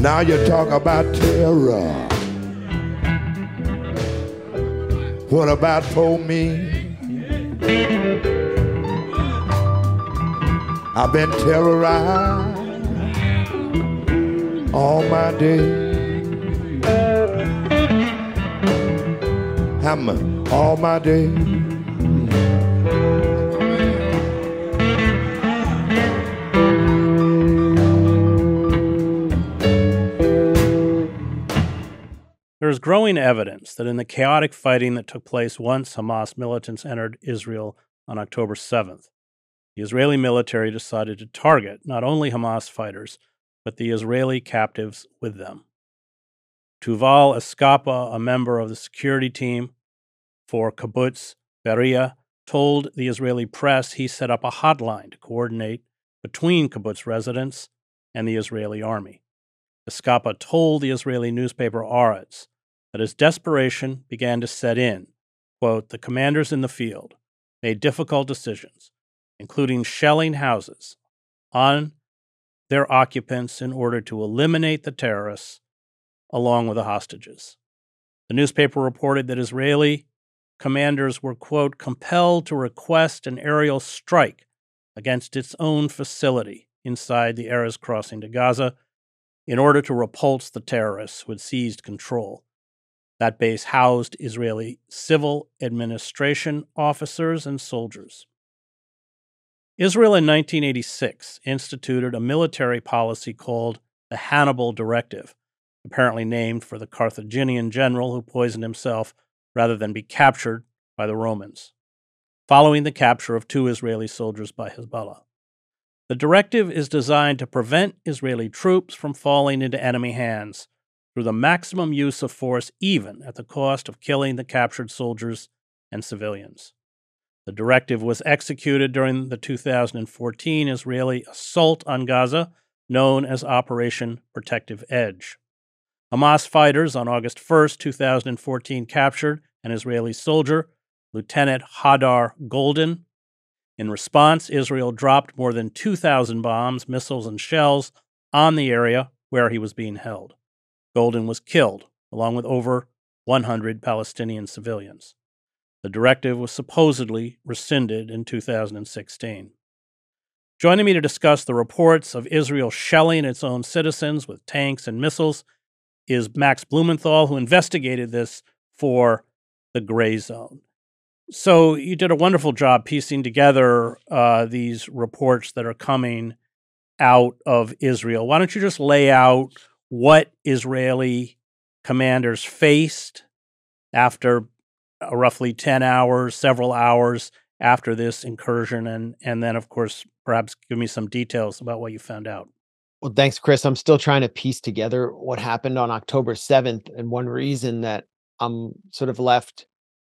Now 0.00 0.20
you 0.20 0.42
talk 0.46 0.70
about 0.70 1.14
terror. 1.14 2.08
What 5.28 5.50
about 5.50 5.84
for 5.84 6.18
me? 6.18 6.96
I've 10.96 11.12
been 11.12 11.30
terrorized 11.44 12.60
all 14.74 15.02
my 15.02 15.32
day. 15.32 15.60
I'm 19.82 20.48
all 20.50 20.78
my 20.78 20.98
day. 20.98 21.69
Is 32.70 32.78
growing 32.78 33.18
evidence 33.18 33.74
that 33.74 33.88
in 33.88 33.96
the 33.96 34.04
chaotic 34.04 34.54
fighting 34.54 34.94
that 34.94 35.08
took 35.08 35.24
place 35.24 35.58
once 35.58 35.96
Hamas 35.96 36.38
militants 36.38 36.86
entered 36.86 37.18
Israel 37.20 37.76
on 38.06 38.16
October 38.16 38.54
7th, 38.54 39.08
the 39.74 39.82
Israeli 39.82 40.16
military 40.16 40.70
decided 40.70 41.18
to 41.18 41.26
target 41.26 41.80
not 41.84 42.04
only 42.04 42.30
Hamas 42.30 42.70
fighters, 42.70 43.18
but 43.64 43.76
the 43.76 43.90
Israeli 43.90 44.40
captives 44.40 45.04
with 45.20 45.36
them. 45.36 45.64
Tuval 46.80 47.34
Escapa, 47.34 48.14
a 48.14 48.20
member 48.20 48.60
of 48.60 48.68
the 48.68 48.76
security 48.76 49.30
team 49.30 49.70
for 50.46 50.70
Kibbutz 50.70 51.34
Be'eri, 51.64 52.12
told 52.46 52.90
the 52.94 53.08
Israeli 53.08 53.46
press 53.46 53.94
he 53.94 54.06
set 54.06 54.30
up 54.30 54.44
a 54.44 54.50
hotline 54.50 55.10
to 55.10 55.18
coordinate 55.18 55.82
between 56.22 56.68
kibbutz 56.68 57.04
residents 57.04 57.68
and 58.14 58.28
the 58.28 58.36
Israeli 58.36 58.80
army. 58.80 59.22
Escapa 59.88 60.38
told 60.38 60.82
the 60.82 60.90
Israeli 60.90 61.32
newspaper 61.32 61.80
Haaretz 61.80 62.46
that 62.92 63.00
as 63.00 63.14
desperation 63.14 64.04
began 64.08 64.40
to 64.40 64.46
set 64.46 64.78
in, 64.78 65.06
quote, 65.60 65.90
the 65.90 65.98
commanders 65.98 66.52
in 66.52 66.60
the 66.60 66.68
field 66.68 67.14
made 67.62 67.80
difficult 67.80 68.26
decisions, 68.26 68.90
including 69.38 69.82
shelling 69.82 70.34
houses 70.34 70.96
on 71.52 71.92
their 72.68 72.90
occupants 72.90 73.60
in 73.60 73.72
order 73.72 74.00
to 74.00 74.22
eliminate 74.22 74.84
the 74.84 74.92
terrorists 74.92 75.60
along 76.32 76.68
with 76.68 76.76
the 76.76 76.84
hostages. 76.84 77.56
The 78.28 78.34
newspaper 78.34 78.80
reported 78.80 79.26
that 79.26 79.38
Israeli 79.38 80.06
commanders 80.58 81.22
were, 81.22 81.34
quote, 81.34 81.78
compelled 81.78 82.46
to 82.46 82.54
request 82.54 83.26
an 83.26 83.38
aerial 83.38 83.80
strike 83.80 84.46
against 84.94 85.36
its 85.36 85.56
own 85.58 85.88
facility 85.88 86.68
inside 86.84 87.34
the 87.34 87.46
Erez 87.46 87.78
crossing 87.78 88.20
to 88.20 88.28
Gaza 88.28 88.74
in 89.46 89.58
order 89.58 89.82
to 89.82 89.94
repulse 89.94 90.50
the 90.50 90.60
terrorists 90.60 91.22
who 91.22 91.32
had 91.32 91.40
seized 91.40 91.82
control. 91.82 92.44
That 93.20 93.38
base 93.38 93.64
housed 93.64 94.16
Israeli 94.18 94.80
civil 94.88 95.50
administration 95.60 96.64
officers 96.74 97.46
and 97.46 97.60
soldiers. 97.60 98.26
Israel 99.76 100.14
in 100.14 100.26
1986 100.26 101.38
instituted 101.44 102.14
a 102.14 102.20
military 102.20 102.80
policy 102.80 103.34
called 103.34 103.78
the 104.08 104.16
Hannibal 104.16 104.72
Directive, 104.72 105.34
apparently 105.84 106.24
named 106.24 106.64
for 106.64 106.78
the 106.78 106.86
Carthaginian 106.86 107.70
general 107.70 108.12
who 108.12 108.22
poisoned 108.22 108.64
himself 108.64 109.14
rather 109.54 109.76
than 109.76 109.92
be 109.92 110.02
captured 110.02 110.64
by 110.96 111.06
the 111.06 111.16
Romans, 111.16 111.74
following 112.48 112.84
the 112.84 112.92
capture 112.92 113.36
of 113.36 113.46
two 113.46 113.66
Israeli 113.66 114.06
soldiers 114.06 114.50
by 114.50 114.70
Hezbollah. 114.70 115.24
The 116.08 116.14
directive 116.14 116.70
is 116.70 116.88
designed 116.88 117.38
to 117.40 117.46
prevent 117.46 117.96
Israeli 118.06 118.48
troops 118.48 118.94
from 118.94 119.12
falling 119.12 119.60
into 119.60 119.82
enemy 119.82 120.12
hands 120.12 120.68
through 121.14 121.24
the 121.24 121.32
maximum 121.32 121.92
use 121.92 122.22
of 122.22 122.30
force, 122.30 122.70
even 122.80 123.22
at 123.22 123.34
the 123.34 123.44
cost 123.44 123.88
of 123.88 124.00
killing 124.00 124.36
the 124.36 124.44
captured 124.44 124.90
soldiers 124.90 125.48
and 125.90 126.04
civilians. 126.04 126.72
The 127.46 127.52
directive 127.52 128.02
was 128.02 128.22
executed 128.24 128.92
during 128.92 129.28
the 129.28 129.36
2014 129.36 130.68
Israeli 130.68 131.24
assault 131.28 131.82
on 131.86 132.04
Gaza, 132.04 132.52
known 132.88 133.24
as 133.24 133.42
Operation 133.42 134.20
Protective 134.34 134.84
Edge. 134.88 135.38
Hamas 136.12 136.46
fighters 136.46 136.94
on 136.94 137.08
August 137.08 137.40
1, 137.48 137.68
2014, 137.78 138.86
captured 138.86 139.42
an 139.62 139.70
Israeli 139.70 140.12
soldier, 140.12 140.68
Lieutenant 141.12 141.62
Hadar 141.78 142.32
Goldin. 142.48 143.00
in 143.78 143.90
response, 143.90 144.50
Israel 144.50 144.92
dropped 144.92 145.38
more 145.38 145.52
than 145.52 145.70
2,000 145.70 146.42
bombs, 146.42 146.88
missiles, 146.88 147.26
and 147.26 147.40
shells 147.40 147.92
on 148.32 148.56
the 148.56 148.70
area 148.70 149.10
where 149.30 149.50
he 149.50 149.58
was 149.58 149.72
being 149.72 149.96
held. 149.96 150.34
Goldin 150.96 151.26
was 151.26 151.40
killed, 151.40 151.86
along 152.12 152.34
with 152.36 152.44
over 152.44 152.88
100 153.24 153.82
Palestinian 153.82 154.46
civilians. 154.46 155.14
The 155.82 155.88
directive 155.88 156.38
was 156.38 156.50
supposedly 156.50 157.38
rescinded 157.44 158.10
in 158.10 158.24
2016. 158.24 159.52
Joining 160.60 160.84
me 160.84 160.92
to 160.92 161.00
discuss 161.00 161.44
the 161.44 161.54
reports 161.54 162.14
of 162.14 162.26
Israel 162.26 162.70
shelling 162.70 163.24
its 163.24 163.42
own 163.42 163.62
citizens 163.62 164.28
with 164.28 164.44
tanks 164.44 164.86
and 164.86 165.00
missiles 165.00 165.44
is 166.06 166.28
Max 166.34 166.64
Blumenthal, 166.64 167.28
who 167.28 167.38
investigated 167.38 168.10
this 168.10 168.42
for 168.76 169.24
the 169.72 169.80
Gray 169.80 170.18
Zone. 170.18 170.60
So 171.30 171.76
you 171.76 171.96
did 171.96 172.10
a 172.10 172.16
wonderful 172.16 172.52
job 172.52 172.84
piecing 172.84 173.22
together 173.22 173.96
uh, 174.10 174.46
these 174.46 174.88
reports 174.88 175.52
that 175.52 175.64
are 175.64 175.74
coming 175.74 176.34
out 176.98 177.36
of 177.46 177.72
Israel. 177.80 178.26
Why 178.26 178.38
don't 178.38 178.54
you 178.54 178.60
just 178.60 178.80
lay 178.80 179.10
out 179.10 179.52
what 179.90 180.32
Israeli 180.44 181.36
commanders 181.84 182.42
faced 182.42 183.24
after 183.92 184.44
roughly 185.12 185.52
10 185.52 185.82
hours, 185.82 186.34
several 186.34 186.72
hours 186.72 187.30
after 187.60 187.94
this 187.94 188.24
incursion, 188.24 188.86
and, 188.86 189.14
and 189.22 189.42
then, 189.42 189.56
of 189.56 189.68
course, 189.68 190.04
perhaps 190.24 190.54
give 190.68 190.78
me 190.78 190.86
some 190.86 191.08
details 191.08 191.60
about 191.60 191.80
what 191.80 191.92
you 191.92 191.98
found 191.98 192.26
out. 192.26 192.48
Well, 193.02 193.12
thanks, 193.14 193.38
Chris. 193.38 193.64
I'm 193.64 193.76
still 193.76 193.98
trying 193.98 194.20
to 194.22 194.28
piece 194.28 194.60
together 194.60 195.08
what 195.08 195.38
happened 195.38 195.78
on 195.78 195.90
October 195.90 196.34
7th. 196.34 196.88
And 196.96 197.10
one 197.10 197.26
reason 197.26 197.80
that 197.80 198.04
I'm 198.38 198.72
sort 198.90 199.10
of 199.10 199.18
left 199.18 199.66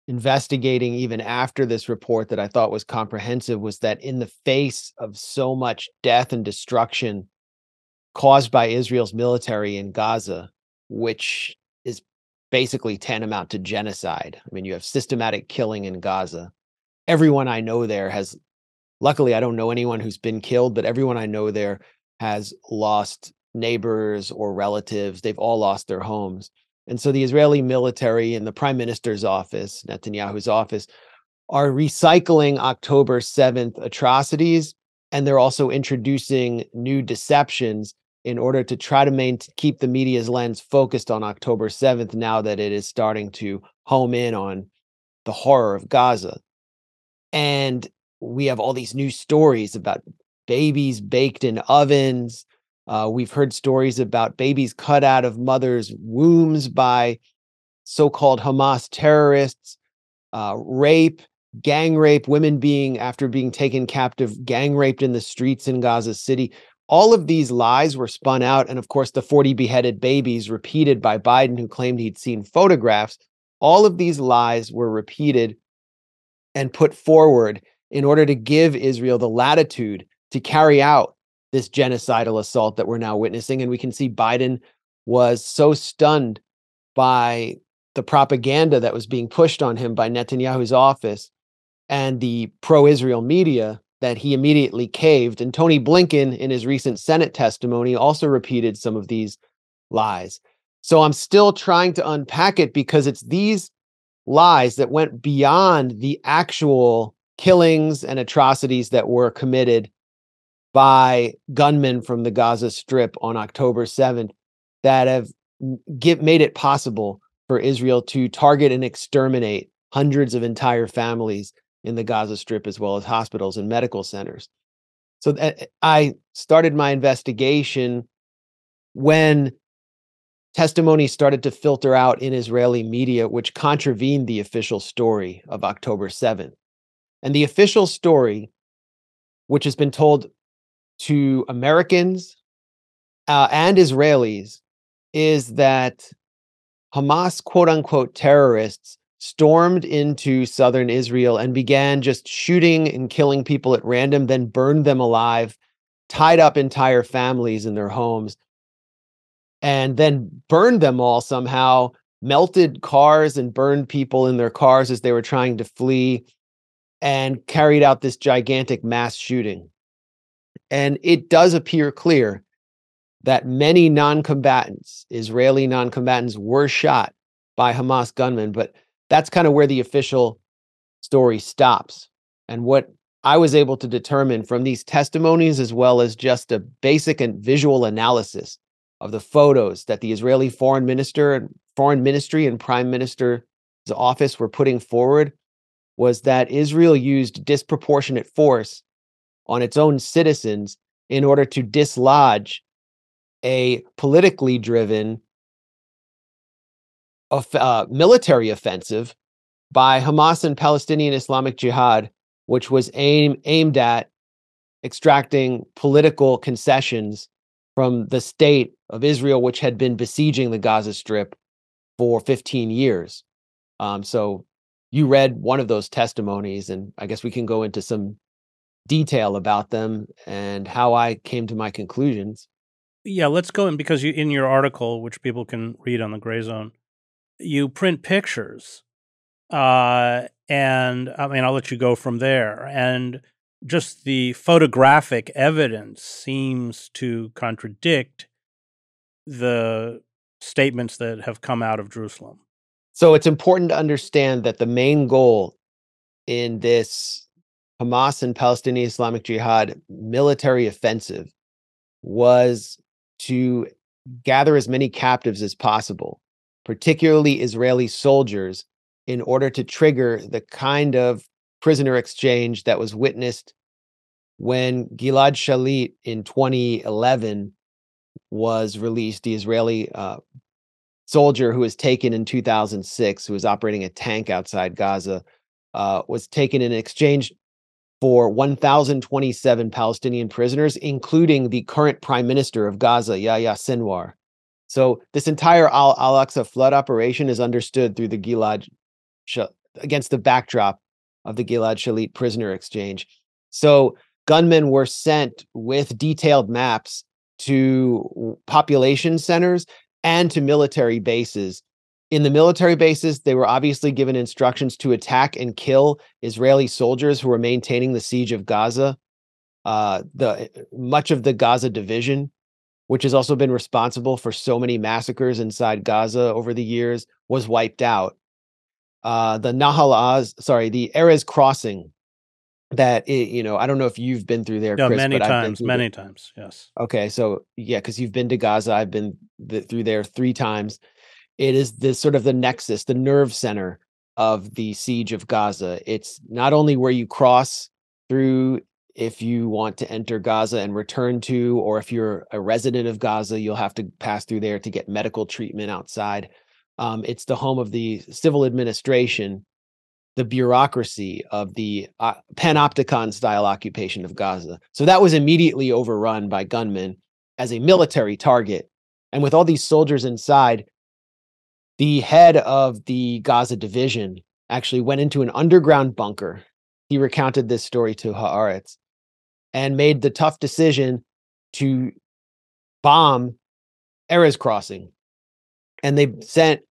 investigating 0.08 0.94
even 0.94 1.20
after 1.20 1.66
this 1.66 1.90
report 1.90 2.30
that 2.30 2.40
I 2.40 2.48
thought 2.48 2.72
was 2.72 2.84
comprehensive 2.84 3.60
was 3.60 3.80
that 3.80 4.04
in 4.04 4.20
the 4.20 4.32
face 4.46 4.94
of 5.00 5.18
so 5.18 5.56
much 5.56 5.90
death 6.04 6.32
and 6.32 6.46
destruction 6.46 7.28
caused 8.16 8.50
by 8.50 8.68
Israel's 8.68 9.14
military 9.14 9.78
in 9.78 9.92
Gaza, 9.92 10.50
which 10.90 11.56
is 11.84 12.02
basically 12.50 12.98
tantamount 12.98 13.52
to 13.52 13.60
genocide. 13.60 14.42
I 14.44 14.50
mean, 14.52 14.66
you 14.66 14.74
have 14.74 14.84
systematic 14.84 15.50
killing 15.50 15.86
in 15.86 16.00
Gaza. 16.00 16.52
Everyone 17.08 17.48
I 17.48 17.60
know 17.60 17.86
there 17.86 18.10
has, 18.10 18.36
luckily, 19.02 19.36
I 19.36 19.42
don't 19.42 19.58
know 19.58 19.70
anyone 19.70 20.00
who's 20.00 20.18
been 20.18 20.40
killed, 20.42 20.74
but 20.74 20.86
everyone 20.86 21.18
I 21.18 21.26
know 21.26 21.52
there 21.52 21.82
has 22.22 22.54
lost 22.72 23.34
neighbors 23.54 24.32
or 24.32 24.54
relatives. 24.54 25.22
They've 25.22 25.38
all 25.38 25.60
lost 25.60 25.88
their 25.90 26.00
homes. 26.00 26.50
And 26.88 27.00
so 27.00 27.12
the 27.12 27.24
Israeli 27.24 27.62
military 27.62 28.34
and 28.34 28.48
the 28.48 28.54
prime 28.54 28.78
minister's 28.78 29.26
office, 29.26 29.84
Netanyahu's 29.88 30.48
office, 30.48 30.88
are 31.50 31.70
recycling 31.70 32.60
October 32.60 33.20
7th 33.20 33.78
atrocities. 33.84 34.74
And 35.12 35.28
they're 35.28 35.40
also 35.40 35.70
introducing 35.70 36.64
new 36.74 37.02
deceptions 37.02 37.94
in 38.26 38.38
order 38.38 38.64
to 38.64 38.76
try 38.76 39.06
to 39.06 39.38
keep 39.56 39.80
the 39.80 39.88
media's 39.88 40.28
lens 40.28 40.60
focused 40.60 41.10
on 41.10 41.24
October 41.24 41.70
7th 41.70 42.14
now 42.14 42.42
that 42.42 42.60
it 42.60 42.72
is 42.72 42.88
starting 42.88 43.30
to 43.30 43.62
home 43.84 44.14
in 44.14 44.34
on 44.34 44.68
the 45.24 45.32
horror 45.32 45.76
of 45.76 45.88
Gaza. 45.88 46.40
And 47.32 47.88
we 48.20 48.48
have 48.48 48.60
all 48.60 48.74
these 48.74 48.96
new 48.96 49.12
stories 49.12 49.76
about 49.76 50.02
babies 50.48 51.02
baked 51.02 51.44
in 51.44 51.60
ovens, 51.60 52.46
uh, 52.88 53.10
we've 53.12 53.32
heard 53.32 53.54
stories 53.54 54.00
about 54.00 54.38
babies 54.38 54.74
cut 54.74 55.04
out 55.04 55.26
of 55.26 55.40
mothers' 55.40 55.94
wombs 56.00 56.68
by 56.68 57.20
so 57.84 58.10
called 58.10 58.40
Hamas 58.40 58.88
terrorists, 58.92 59.78
uh, 60.34 60.56
rape, 60.58 61.22
gang 61.62 61.96
rape, 61.96 62.28
women 62.28 62.60
being, 62.60 63.00
after 63.00 63.28
being 63.28 63.52
taken 63.52 63.88
captive, 63.88 64.44
gang 64.46 64.76
raped 64.76 65.02
in 65.02 65.14
the 65.14 65.22
streets 65.22 65.68
in 65.68 65.80
Gaza 65.80 66.14
City. 66.14 66.52
All 66.88 67.14
of 67.14 67.28
these 67.28 67.52
lies 67.52 67.98
were 67.98 68.08
spun 68.08 68.42
out. 68.42 68.70
And 68.70 68.78
of 68.78 68.88
course, 68.90 69.12
the 69.12 69.22
40 69.22 69.54
beheaded 69.54 70.00
babies 70.00 70.50
repeated 70.50 71.02
by 71.02 71.18
Biden, 71.18 71.60
who 71.60 71.68
claimed 71.68 72.00
he'd 72.00 72.18
seen 72.18 72.44
photographs. 72.44 73.18
All 73.60 73.86
of 73.86 73.98
these 73.98 74.20
lies 74.20 74.72
were 74.72 74.90
repeated 74.90 75.58
and 76.54 76.72
put 76.72 76.94
forward 76.94 77.62
in 77.92 78.06
order 78.06 78.26
to 78.26 78.36
give 78.36 78.76
Israel 78.76 79.18
the 79.18 79.30
latitude 79.30 80.06
to 80.32 80.40
carry 80.40 80.82
out 80.82 81.16
this 81.52 81.70
genocidal 81.70 82.40
assault 82.40 82.78
that 82.78 82.88
we're 82.88 82.98
now 82.98 83.18
witnessing. 83.18 83.62
And 83.62 83.72
we 83.72 83.78
can 83.78 83.92
see 83.92 84.10
Biden 84.10 84.60
was 85.06 85.46
so 85.46 85.74
stunned 85.74 86.40
by 86.96 87.58
the 87.94 88.04
propaganda 88.04 88.80
that 88.80 88.94
was 88.94 89.08
being 89.08 89.28
pushed 89.28 89.64
on 89.64 89.78
him 89.78 89.96
by 89.96 90.10
Netanyahu's 90.10 90.74
office 90.74 91.32
and 91.88 92.20
the 92.20 92.52
pro 92.62 92.88
Israel 92.88 93.22
media 93.22 93.80
that 94.06 94.20
he 94.20 94.36
immediately 94.36 94.88
caved. 94.88 95.42
And 95.42 95.52
Tony 95.52 95.80
Blinken, 95.80 96.38
in 96.38 96.52
his 96.52 96.68
recent 96.68 97.00
Senate 97.00 97.34
testimony, 97.34 97.96
also 97.96 98.28
repeated 98.28 98.78
some 98.78 98.96
of 98.96 99.08
these 99.08 99.40
lies. 99.90 100.40
So 100.82 101.02
I'm 101.02 101.12
still 101.12 101.52
trying 101.52 101.94
to 101.94 102.08
unpack 102.08 102.60
it 102.60 102.72
because 102.72 103.08
it's 103.08 103.22
these 103.22 103.72
lies 104.28 104.76
that 104.76 104.92
went 104.92 105.24
beyond 105.24 106.02
the 106.02 106.22
actual 106.24 107.16
killings 107.40 108.04
and 108.04 108.20
atrocities 108.20 108.90
that 108.90 109.08
were 109.08 109.32
committed 109.32 109.90
by 110.72 111.34
gunmen 111.56 112.04
from 112.04 112.22
the 112.22 112.30
Gaza 112.30 112.70
Strip 112.70 113.16
on 113.24 113.36
October 113.36 113.86
7th 113.86 114.30
that 114.84 115.08
have 115.08 115.30
get, 115.98 116.22
made 116.22 116.42
it 116.42 116.54
possible 116.54 117.22
for 117.48 117.58
Israel 117.58 118.04
to 118.04 118.30
target 118.30 118.72
and 118.72 118.84
exterminate 118.84 119.72
hundreds 119.94 120.36
of 120.36 120.44
entire 120.44 120.86
families 120.86 121.54
in 121.86 121.96
the 121.96 122.04
Gaza 122.04 122.38
Strip, 122.38 122.68
as 122.68 122.80
well 122.80 122.98
as 122.98 123.06
hospitals 123.06 123.58
and 123.58 123.70
medical 123.70 124.04
centers. 124.04 124.50
So 125.20 125.34
th- 125.34 125.68
I 125.82 126.16
started 126.34 126.74
my 126.74 126.92
investigation 126.92 128.08
when 128.94 129.52
testimony 130.54 131.08
started 131.08 131.44
to 131.44 131.52
filter 131.52 131.94
out 131.94 132.22
in 132.22 132.34
Israeli 132.34 132.84
media, 132.84 133.28
which 133.28 133.54
contravened 133.54 134.28
the 134.28 134.40
official 134.40 134.80
story 134.80 135.44
of 135.48 135.64
October 135.64 136.10
7th. 136.10 136.54
And 137.22 137.36
the 137.36 137.44
official 137.44 137.88
story, 137.88 138.52
which 139.48 139.64
has 139.64 139.76
been 139.76 139.92
told 139.92 140.30
to 141.00 141.46
Americans 141.50 142.38
uh, 143.28 143.48
and 143.52 143.78
Israelis, 143.78 144.62
is 145.14 145.56
that 145.56 146.10
Hamas, 146.94 147.44
quote 147.44 147.68
unquote, 147.68 148.16
terrorists 148.16 148.98
stormed 149.26 149.84
into 149.84 150.46
southern 150.46 150.90
Israel 150.90 151.38
and 151.38 151.54
began 151.54 152.02
just 152.02 152.28
shooting 152.28 152.88
and 152.88 153.10
killing 153.10 153.44
people 153.44 153.74
at 153.74 153.84
random, 153.84 154.28
then 154.28 154.46
burned 154.46 154.86
them 154.86 155.00
alive, 155.00 155.58
tied 156.10 156.40
up 156.40 156.58
entire 156.58 157.04
families 157.04 157.66
in 157.66 157.74
their 157.74 157.90
homes, 157.90 158.38
and 159.62 159.98
then 159.98 160.30
burned 160.48 160.80
them 160.82 161.00
all 161.00 161.22
somehow, 161.22 161.90
melted 162.22 162.82
cars 162.82 163.36
and 163.36 163.54
burned 163.54 163.90
people 163.90 164.28
in 164.28 164.38
their 164.38 164.52
cars 164.52 164.92
as 164.92 165.02
they 165.02 165.12
were 165.12 165.24
trying 165.24 165.58
to 165.58 165.64
flee, 165.66 166.24
and 167.02 167.46
carried 167.48 167.84
out 167.84 168.02
this 168.02 168.18
gigantic 168.18 168.84
mass 168.84 169.16
shooting. 169.16 169.70
And 170.70 171.00
it 171.02 171.30
does 171.30 171.54
appear 171.54 171.92
clear 171.92 172.44
that 173.24 173.48
many 173.48 173.90
non 173.90 174.22
combatants, 174.22 175.08
Israeli 175.10 175.66
non 175.66 175.90
combatants, 175.90 176.38
were 176.38 176.68
shot 176.68 177.14
by 177.58 177.74
Hamas 177.74 178.14
gunmen, 178.14 178.52
but 178.52 178.76
that's 179.10 179.30
kind 179.30 179.48
of 179.48 179.54
where 179.54 179.68
the 179.68 179.80
official 179.80 180.40
story 181.02 181.40
stops. 181.40 182.10
And 182.48 182.64
what 182.64 182.92
I 183.24 183.38
was 183.38 183.56
able 183.56 183.78
to 183.78 183.88
determine 183.88 184.44
from 184.44 184.64
these 184.64 184.84
testimonies, 184.84 185.60
as 185.60 185.74
well 185.74 186.02
as 186.02 186.16
just 186.16 186.52
a 186.52 186.60
basic 186.60 187.22
and 187.22 187.44
visual 187.44 187.86
analysis 187.86 188.58
of 189.02 189.12
the 189.12 189.20
photos 189.20 189.86
that 189.86 190.02
the 190.02 190.12
Israeli 190.12 190.50
foreign 190.50 190.86
minister 190.86 191.34
and 191.34 191.50
foreign 191.76 192.04
ministry 192.04 192.46
and 192.46 192.60
prime 192.60 192.90
minister's 192.90 193.42
office 193.92 194.40
were 194.40 194.50
putting 194.50 194.80
forward, 194.80 195.34
was 195.98 196.22
that 196.22 196.52
Israel 196.52 196.96
used 196.96 197.46
disproportionate 197.46 198.28
force 198.36 198.84
on 199.48 199.62
its 199.62 199.78
own 199.78 200.00
citizens 200.00 200.78
in 201.10 201.24
order 201.24 201.46
to 201.46 201.62
dislodge 201.62 202.64
a 203.44 203.84
politically 203.98 204.58
driven 204.58 205.22
uh, 207.32 207.86
military 207.90 208.50
offensive 208.50 209.16
by 209.72 210.00
Hamas 210.00 210.44
and 210.44 210.56
Palestinian 210.56 211.14
Islamic 211.14 211.58
Jihad, 211.58 212.10
which 212.46 212.70
was 212.70 212.92
aim, 212.94 213.42
aimed 213.46 213.78
at 213.78 214.10
extracting 214.84 215.66
political 215.76 216.38
concessions 216.38 217.28
from 217.74 218.08
the 218.08 218.22
state 218.22 218.74
of 218.90 219.04
Israel, 219.04 219.42
which 219.42 219.60
had 219.60 219.78
been 219.78 219.96
besieging 219.96 220.52
the 220.52 220.58
Gaza 220.58 220.94
Strip 220.94 221.36
for 221.98 222.20
15 222.20 222.70
years. 222.70 223.24
Um, 223.80 224.04
so 224.04 224.46
you 224.92 225.08
read 225.08 225.36
one 225.36 225.60
of 225.60 225.68
those 225.68 225.90
testimonies, 225.90 226.70
and 226.70 226.94
I 226.98 227.08
guess 227.08 227.24
we 227.24 227.32
can 227.32 227.46
go 227.46 227.64
into 227.64 227.82
some 227.82 228.18
detail 228.88 229.36
about 229.36 229.72
them 229.72 230.08
and 230.26 230.68
how 230.68 230.94
I 230.94 231.16
came 231.16 231.48
to 231.48 231.56
my 231.56 231.72
conclusions. 231.72 232.48
Yeah, 233.04 233.28
let's 233.28 233.52
go 233.52 233.68
in 233.68 233.78
because 233.78 234.04
you 234.04 234.14
in 234.14 234.32
your 234.32 234.48
article, 234.48 235.02
which 235.02 235.22
people 235.22 235.46
can 235.46 235.76
read 235.80 236.02
on 236.02 236.12
the 236.12 236.18
Gray 236.18 236.42
Zone, 236.42 236.72
you 237.40 237.70
print 237.70 238.04
pictures, 238.04 238.84
uh, 239.52 240.24
and 240.50 241.14
I 241.18 241.28
mean 241.28 241.44
I'll 241.44 241.54
let 241.54 241.72
you 241.72 241.78
go 241.78 241.96
from 241.96 242.20
there. 242.20 242.66
And 242.66 243.22
just 243.66 244.04
the 244.04 244.34
photographic 244.34 245.32
evidence 245.36 246.02
seems 246.04 246.90
to 246.90 247.32
contradict 247.36 248.28
the 249.26 250.02
statements 250.42 250.98
that 250.98 251.22
have 251.22 251.42
come 251.42 251.64
out 251.64 251.80
of 251.80 251.90
Jerusalem. 251.90 252.40
So 252.94 253.14
it's 253.14 253.28
important 253.28 253.70
to 253.70 253.78
understand 253.78 254.44
that 254.44 254.58
the 254.58 254.66
main 254.66 255.08
goal 255.08 255.58
in 256.28 256.60
this 256.60 257.28
Hamas 257.82 258.24
and 258.24 258.36
Palestinian 258.36 258.88
Islamic 258.88 259.24
Jihad 259.24 259.82
military 259.90 260.68
offensive 260.68 261.34
was 262.02 262.78
to 263.20 263.68
gather 264.24 264.56
as 264.56 264.70
many 264.70 264.88
captives 264.88 265.42
as 265.42 265.56
possible, 265.56 266.22
particularly 266.66 267.42
Israeli 267.42 267.88
soldiers, 267.88 268.66
in 269.08 269.22
order 269.22 269.50
to 269.52 269.64
trigger 269.64 270.20
the 270.28 270.42
kind 270.42 270.96
of 270.96 271.24
prisoner 271.62 271.96
exchange 271.96 272.64
that 272.64 272.80
was 272.80 272.96
witnessed 272.96 273.54
when 274.38 274.88
Gilad 274.90 275.34
Shalit 275.34 275.94
in 276.04 276.24
2011 276.24 277.54
was 278.32 278.78
released, 278.78 279.24
the 279.24 279.34
Israeli 279.34 279.92
uh, 279.94 280.18
soldier 281.06 281.54
who 281.54 281.60
was 281.60 281.76
taken 281.76 282.14
in 282.14 282.26
2006, 282.26 283.26
who 283.26 283.34
was 283.34 283.46
operating 283.46 283.84
a 283.84 283.90
tank 283.90 284.30
outside 284.30 284.76
Gaza, 284.76 285.24
uh, 285.74 286.02
was 286.08 286.28
taken 286.28 286.62
in 286.62 286.72
exchange 286.72 287.34
for 288.02 288.30
1,027 288.30 289.72
Palestinian 289.72 290.28
prisoners, 290.28 290.76
including 290.78 291.50
the 291.50 291.62
current 291.64 292.02
prime 292.02 292.28
minister 292.28 292.68
of 292.68 292.80
Gaza, 292.80 293.18
Yahya 293.18 293.54
Sinwar. 293.54 294.14
So 294.68 295.02
this 295.14 295.28
entire 295.28 295.70
Al 295.70 295.96
Aqsa 295.96 296.46
flood 296.48 296.74
operation 296.74 297.30
is 297.30 297.40
understood 297.40 297.96
through 297.96 298.10
the 298.10 298.18
Gilad 298.18 298.68
against 299.78 300.12
the 300.12 300.18
backdrop 300.18 300.80
of 301.24 301.36
the 301.36 301.46
Gilad 301.46 301.78
Shalit 301.78 302.14
prisoner 302.14 302.52
exchange. 302.52 303.08
So 303.50 303.98
gunmen 304.28 304.70
were 304.70 304.86
sent 304.86 305.46
with 305.54 305.98
detailed 305.98 306.50
maps 306.50 307.04
to 307.40 308.38
population 308.48 309.18
centers 309.18 309.66
and 310.04 310.32
to 310.32 310.42
military 310.42 311.00
bases 311.00 311.62
in 312.12 312.24
the 312.24 312.30
military 312.30 312.76
bases, 312.76 313.22
they 313.22 313.36
were 313.36 313.48
obviously 313.48 313.92
given 313.92 314.16
instructions 314.16 314.78
to 314.78 314.92
attack 314.92 315.36
and 315.36 315.58
kill 315.58 316.00
Israeli 316.22 316.68
soldiers 316.68 317.20
who 317.20 317.30
were 317.30 317.40
maintaining 317.40 317.94
the 317.94 318.00
siege 318.00 318.32
of 318.32 318.46
Gaza. 318.46 318.98
Uh, 319.66 320.04
the 320.14 320.50
much 320.72 321.10
of 321.10 321.24
the 321.24 321.34
Gaza 321.34 321.72
division, 321.72 322.32
which 322.88 323.04
has 323.04 323.14
also 323.14 323.36
been 323.36 323.52
responsible 323.52 324.18
for 324.18 324.32
so 324.32 324.60
many 324.60 324.78
massacres 324.78 325.40
inside 325.40 325.84
Gaza 325.84 326.34
over 326.34 326.54
the 326.54 326.64
years, 326.64 327.06
was 327.28 327.48
wiped 327.48 327.82
out. 327.82 328.18
Uh, 329.04 329.38
the 329.38 329.52
Nahal 329.52 329.94
Oz, 329.94 330.34
sorry, 330.40 330.70
the 330.70 330.92
Erez 330.96 331.26
crossing. 331.26 331.92
That 332.72 333.08
it, 333.08 333.30
you 333.30 333.44
know, 333.44 333.58
I 333.58 333.68
don't 333.68 333.78
know 333.78 333.86
if 333.86 334.00
you've 334.00 334.26
been 334.26 334.44
through 334.44 334.60
there, 334.60 334.76
yeah, 334.78 334.88
Chris, 334.88 334.98
many 334.98 335.20
times, 335.20 335.62
many 335.62 335.90
times, 335.92 336.34
yes. 336.36 336.72
Okay, 336.78 337.10
so 337.10 337.46
yeah, 337.56 337.78
because 337.78 338.00
you've 338.00 338.12
been 338.12 338.28
to 338.30 338.38
Gaza, 338.38 338.74
I've 338.74 338.90
been 338.90 339.18
th- 339.48 339.68
through 339.68 339.84
there 339.84 340.04
three 340.04 340.34
times 340.34 340.80
it 341.38 341.56
is 341.56 341.74
the 341.74 341.94
sort 341.94 342.16
of 342.16 342.24
the 342.24 342.34
nexus, 342.34 342.86
the 342.86 342.94
nerve 342.94 343.34
center 343.34 343.80
of 344.18 344.56
the 344.56 344.74
siege 344.74 345.12
of 345.12 345.28
Gaza. 345.28 345.80
It's 345.86 346.22
not 346.30 346.54
only 346.54 346.78
where 346.78 346.92
you 346.92 347.06
cross 347.06 347.70
through 348.10 348.62
if 348.96 349.22
you 349.22 349.50
want 349.50 349.78
to 349.78 349.92
enter 349.92 350.20
Gaza 350.20 350.60
and 350.60 350.74
return 350.74 351.20
to, 351.22 351.60
or 351.60 351.78
if 351.78 351.92
you're 351.92 352.26
a 352.32 352.40
resident 352.40 352.88
of 352.88 352.98
Gaza, 352.98 353.40
you'll 353.40 353.56
have 353.56 353.74
to 353.76 353.84
pass 354.00 354.26
through 354.26 354.40
there 354.40 354.58
to 354.60 354.70
get 354.70 354.88
medical 354.88 355.26
treatment 355.26 355.70
outside. 355.70 356.30
Um, 356.78 357.04
it's 357.06 357.26
the 357.26 357.36
home 357.36 357.60
of 357.60 357.72
the 357.72 358.02
civil 358.10 358.46
administration, 358.46 359.46
the 360.16 360.24
bureaucracy 360.24 361.24
of 361.30 361.56
the 361.56 361.90
uh, 362.00 362.16
panopticon 362.36 363.14
style 363.14 363.46
occupation 363.46 364.06
of 364.06 364.16
Gaza. 364.16 364.60
So 364.72 364.86
that 364.86 365.02
was 365.02 365.14
immediately 365.14 365.72
overrun 365.74 366.30
by 366.30 366.46
gunmen 366.46 366.98
as 367.38 367.52
a 367.52 367.60
military 367.60 368.16
target. 368.16 368.70
And 369.12 369.22
with 369.22 369.34
all 369.34 369.46
these 369.46 369.64
soldiers 369.64 370.06
inside, 370.06 370.66
the 371.78 372.00
head 372.00 372.38
of 372.38 372.86
the 372.86 373.20
Gaza 373.20 373.58
division 373.58 374.20
actually 374.50 374.82
went 374.82 375.02
into 375.02 375.22
an 375.22 375.32
underground 375.34 375.98
bunker. 375.98 376.44
He 376.88 376.98
recounted 376.98 377.50
this 377.50 377.64
story 377.64 377.96
to 377.96 378.14
Haaretz 378.14 378.78
and 379.56 379.78
made 379.78 380.02
the 380.02 380.10
tough 380.10 380.40
decision 380.40 381.04
to 381.54 381.94
bomb 382.84 383.36
Erez 384.12 384.38
crossing. 384.38 384.92
And 385.82 385.98
they 385.98 386.14
sent 386.22 386.62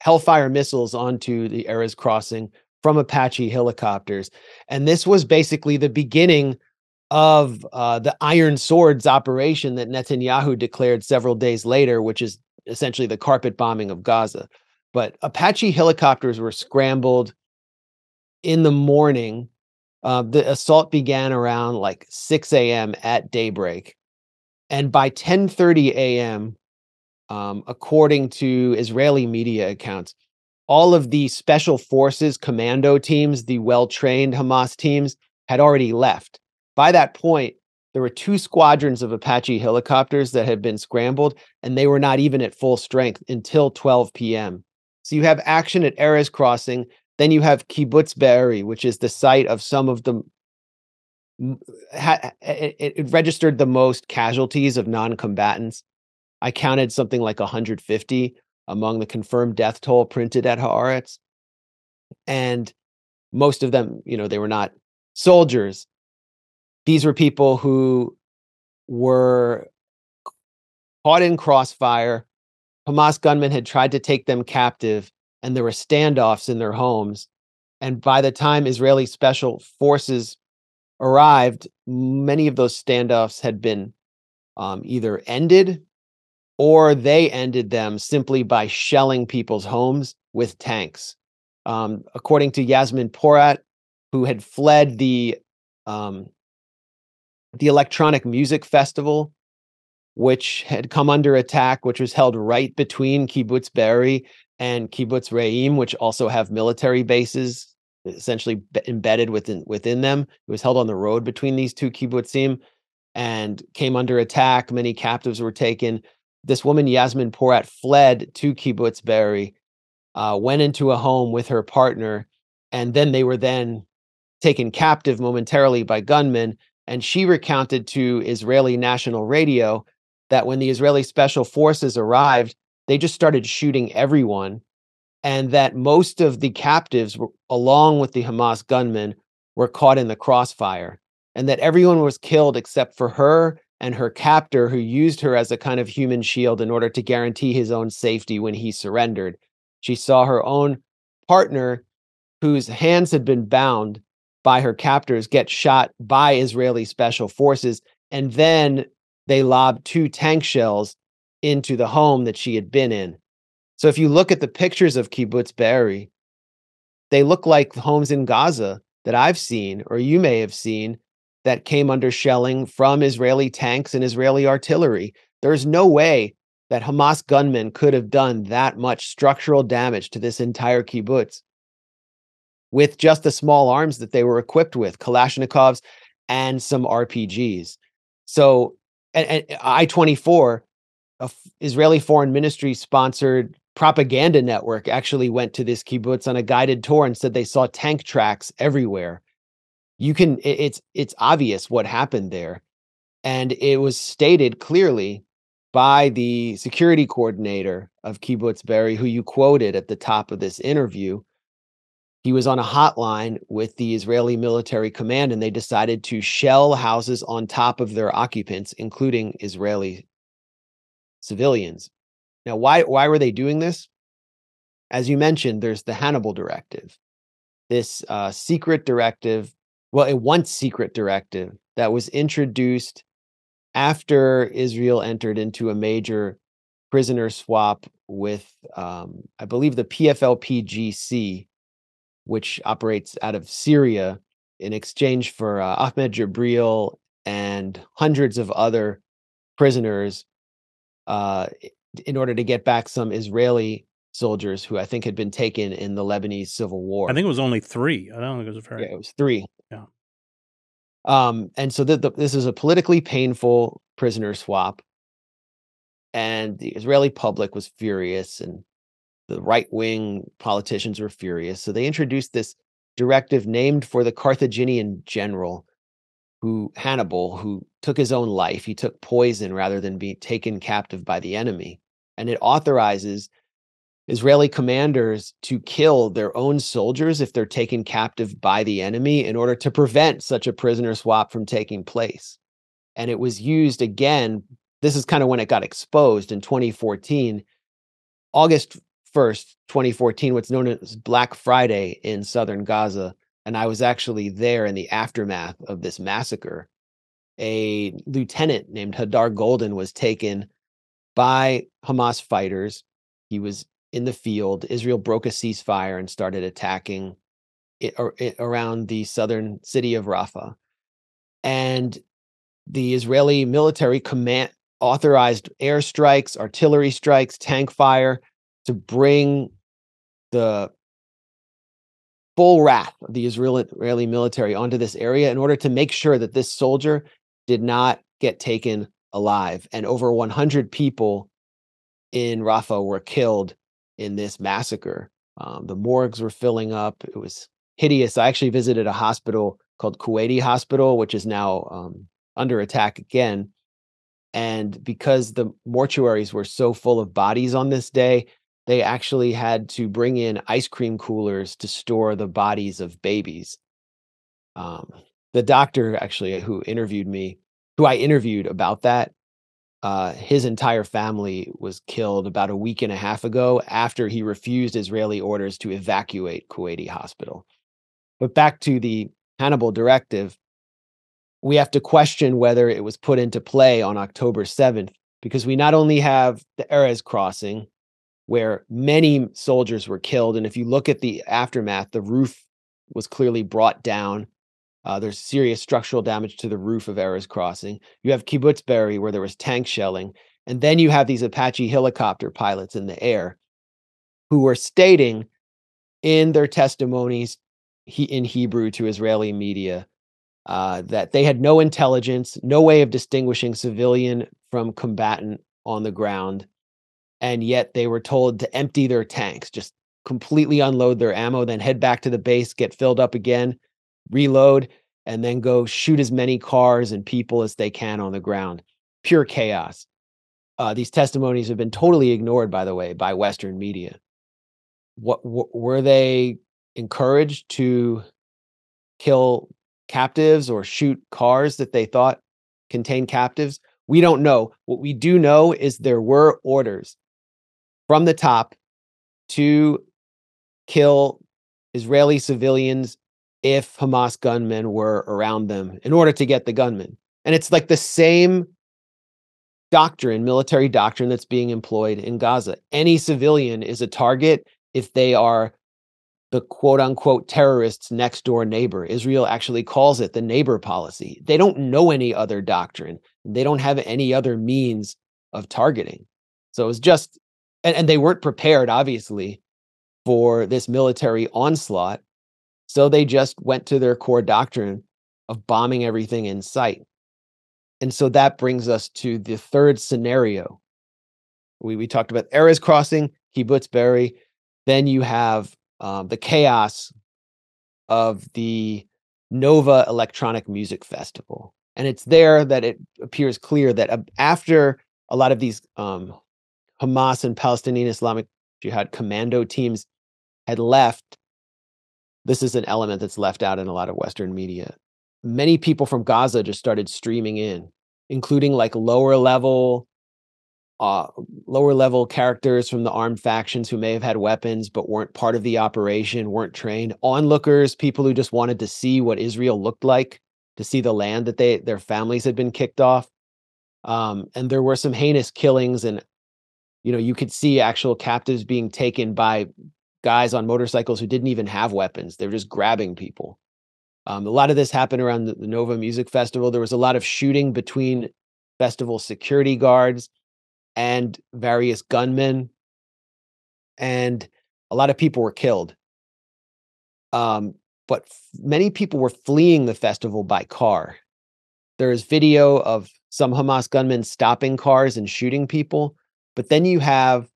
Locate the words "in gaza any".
461.98-462.98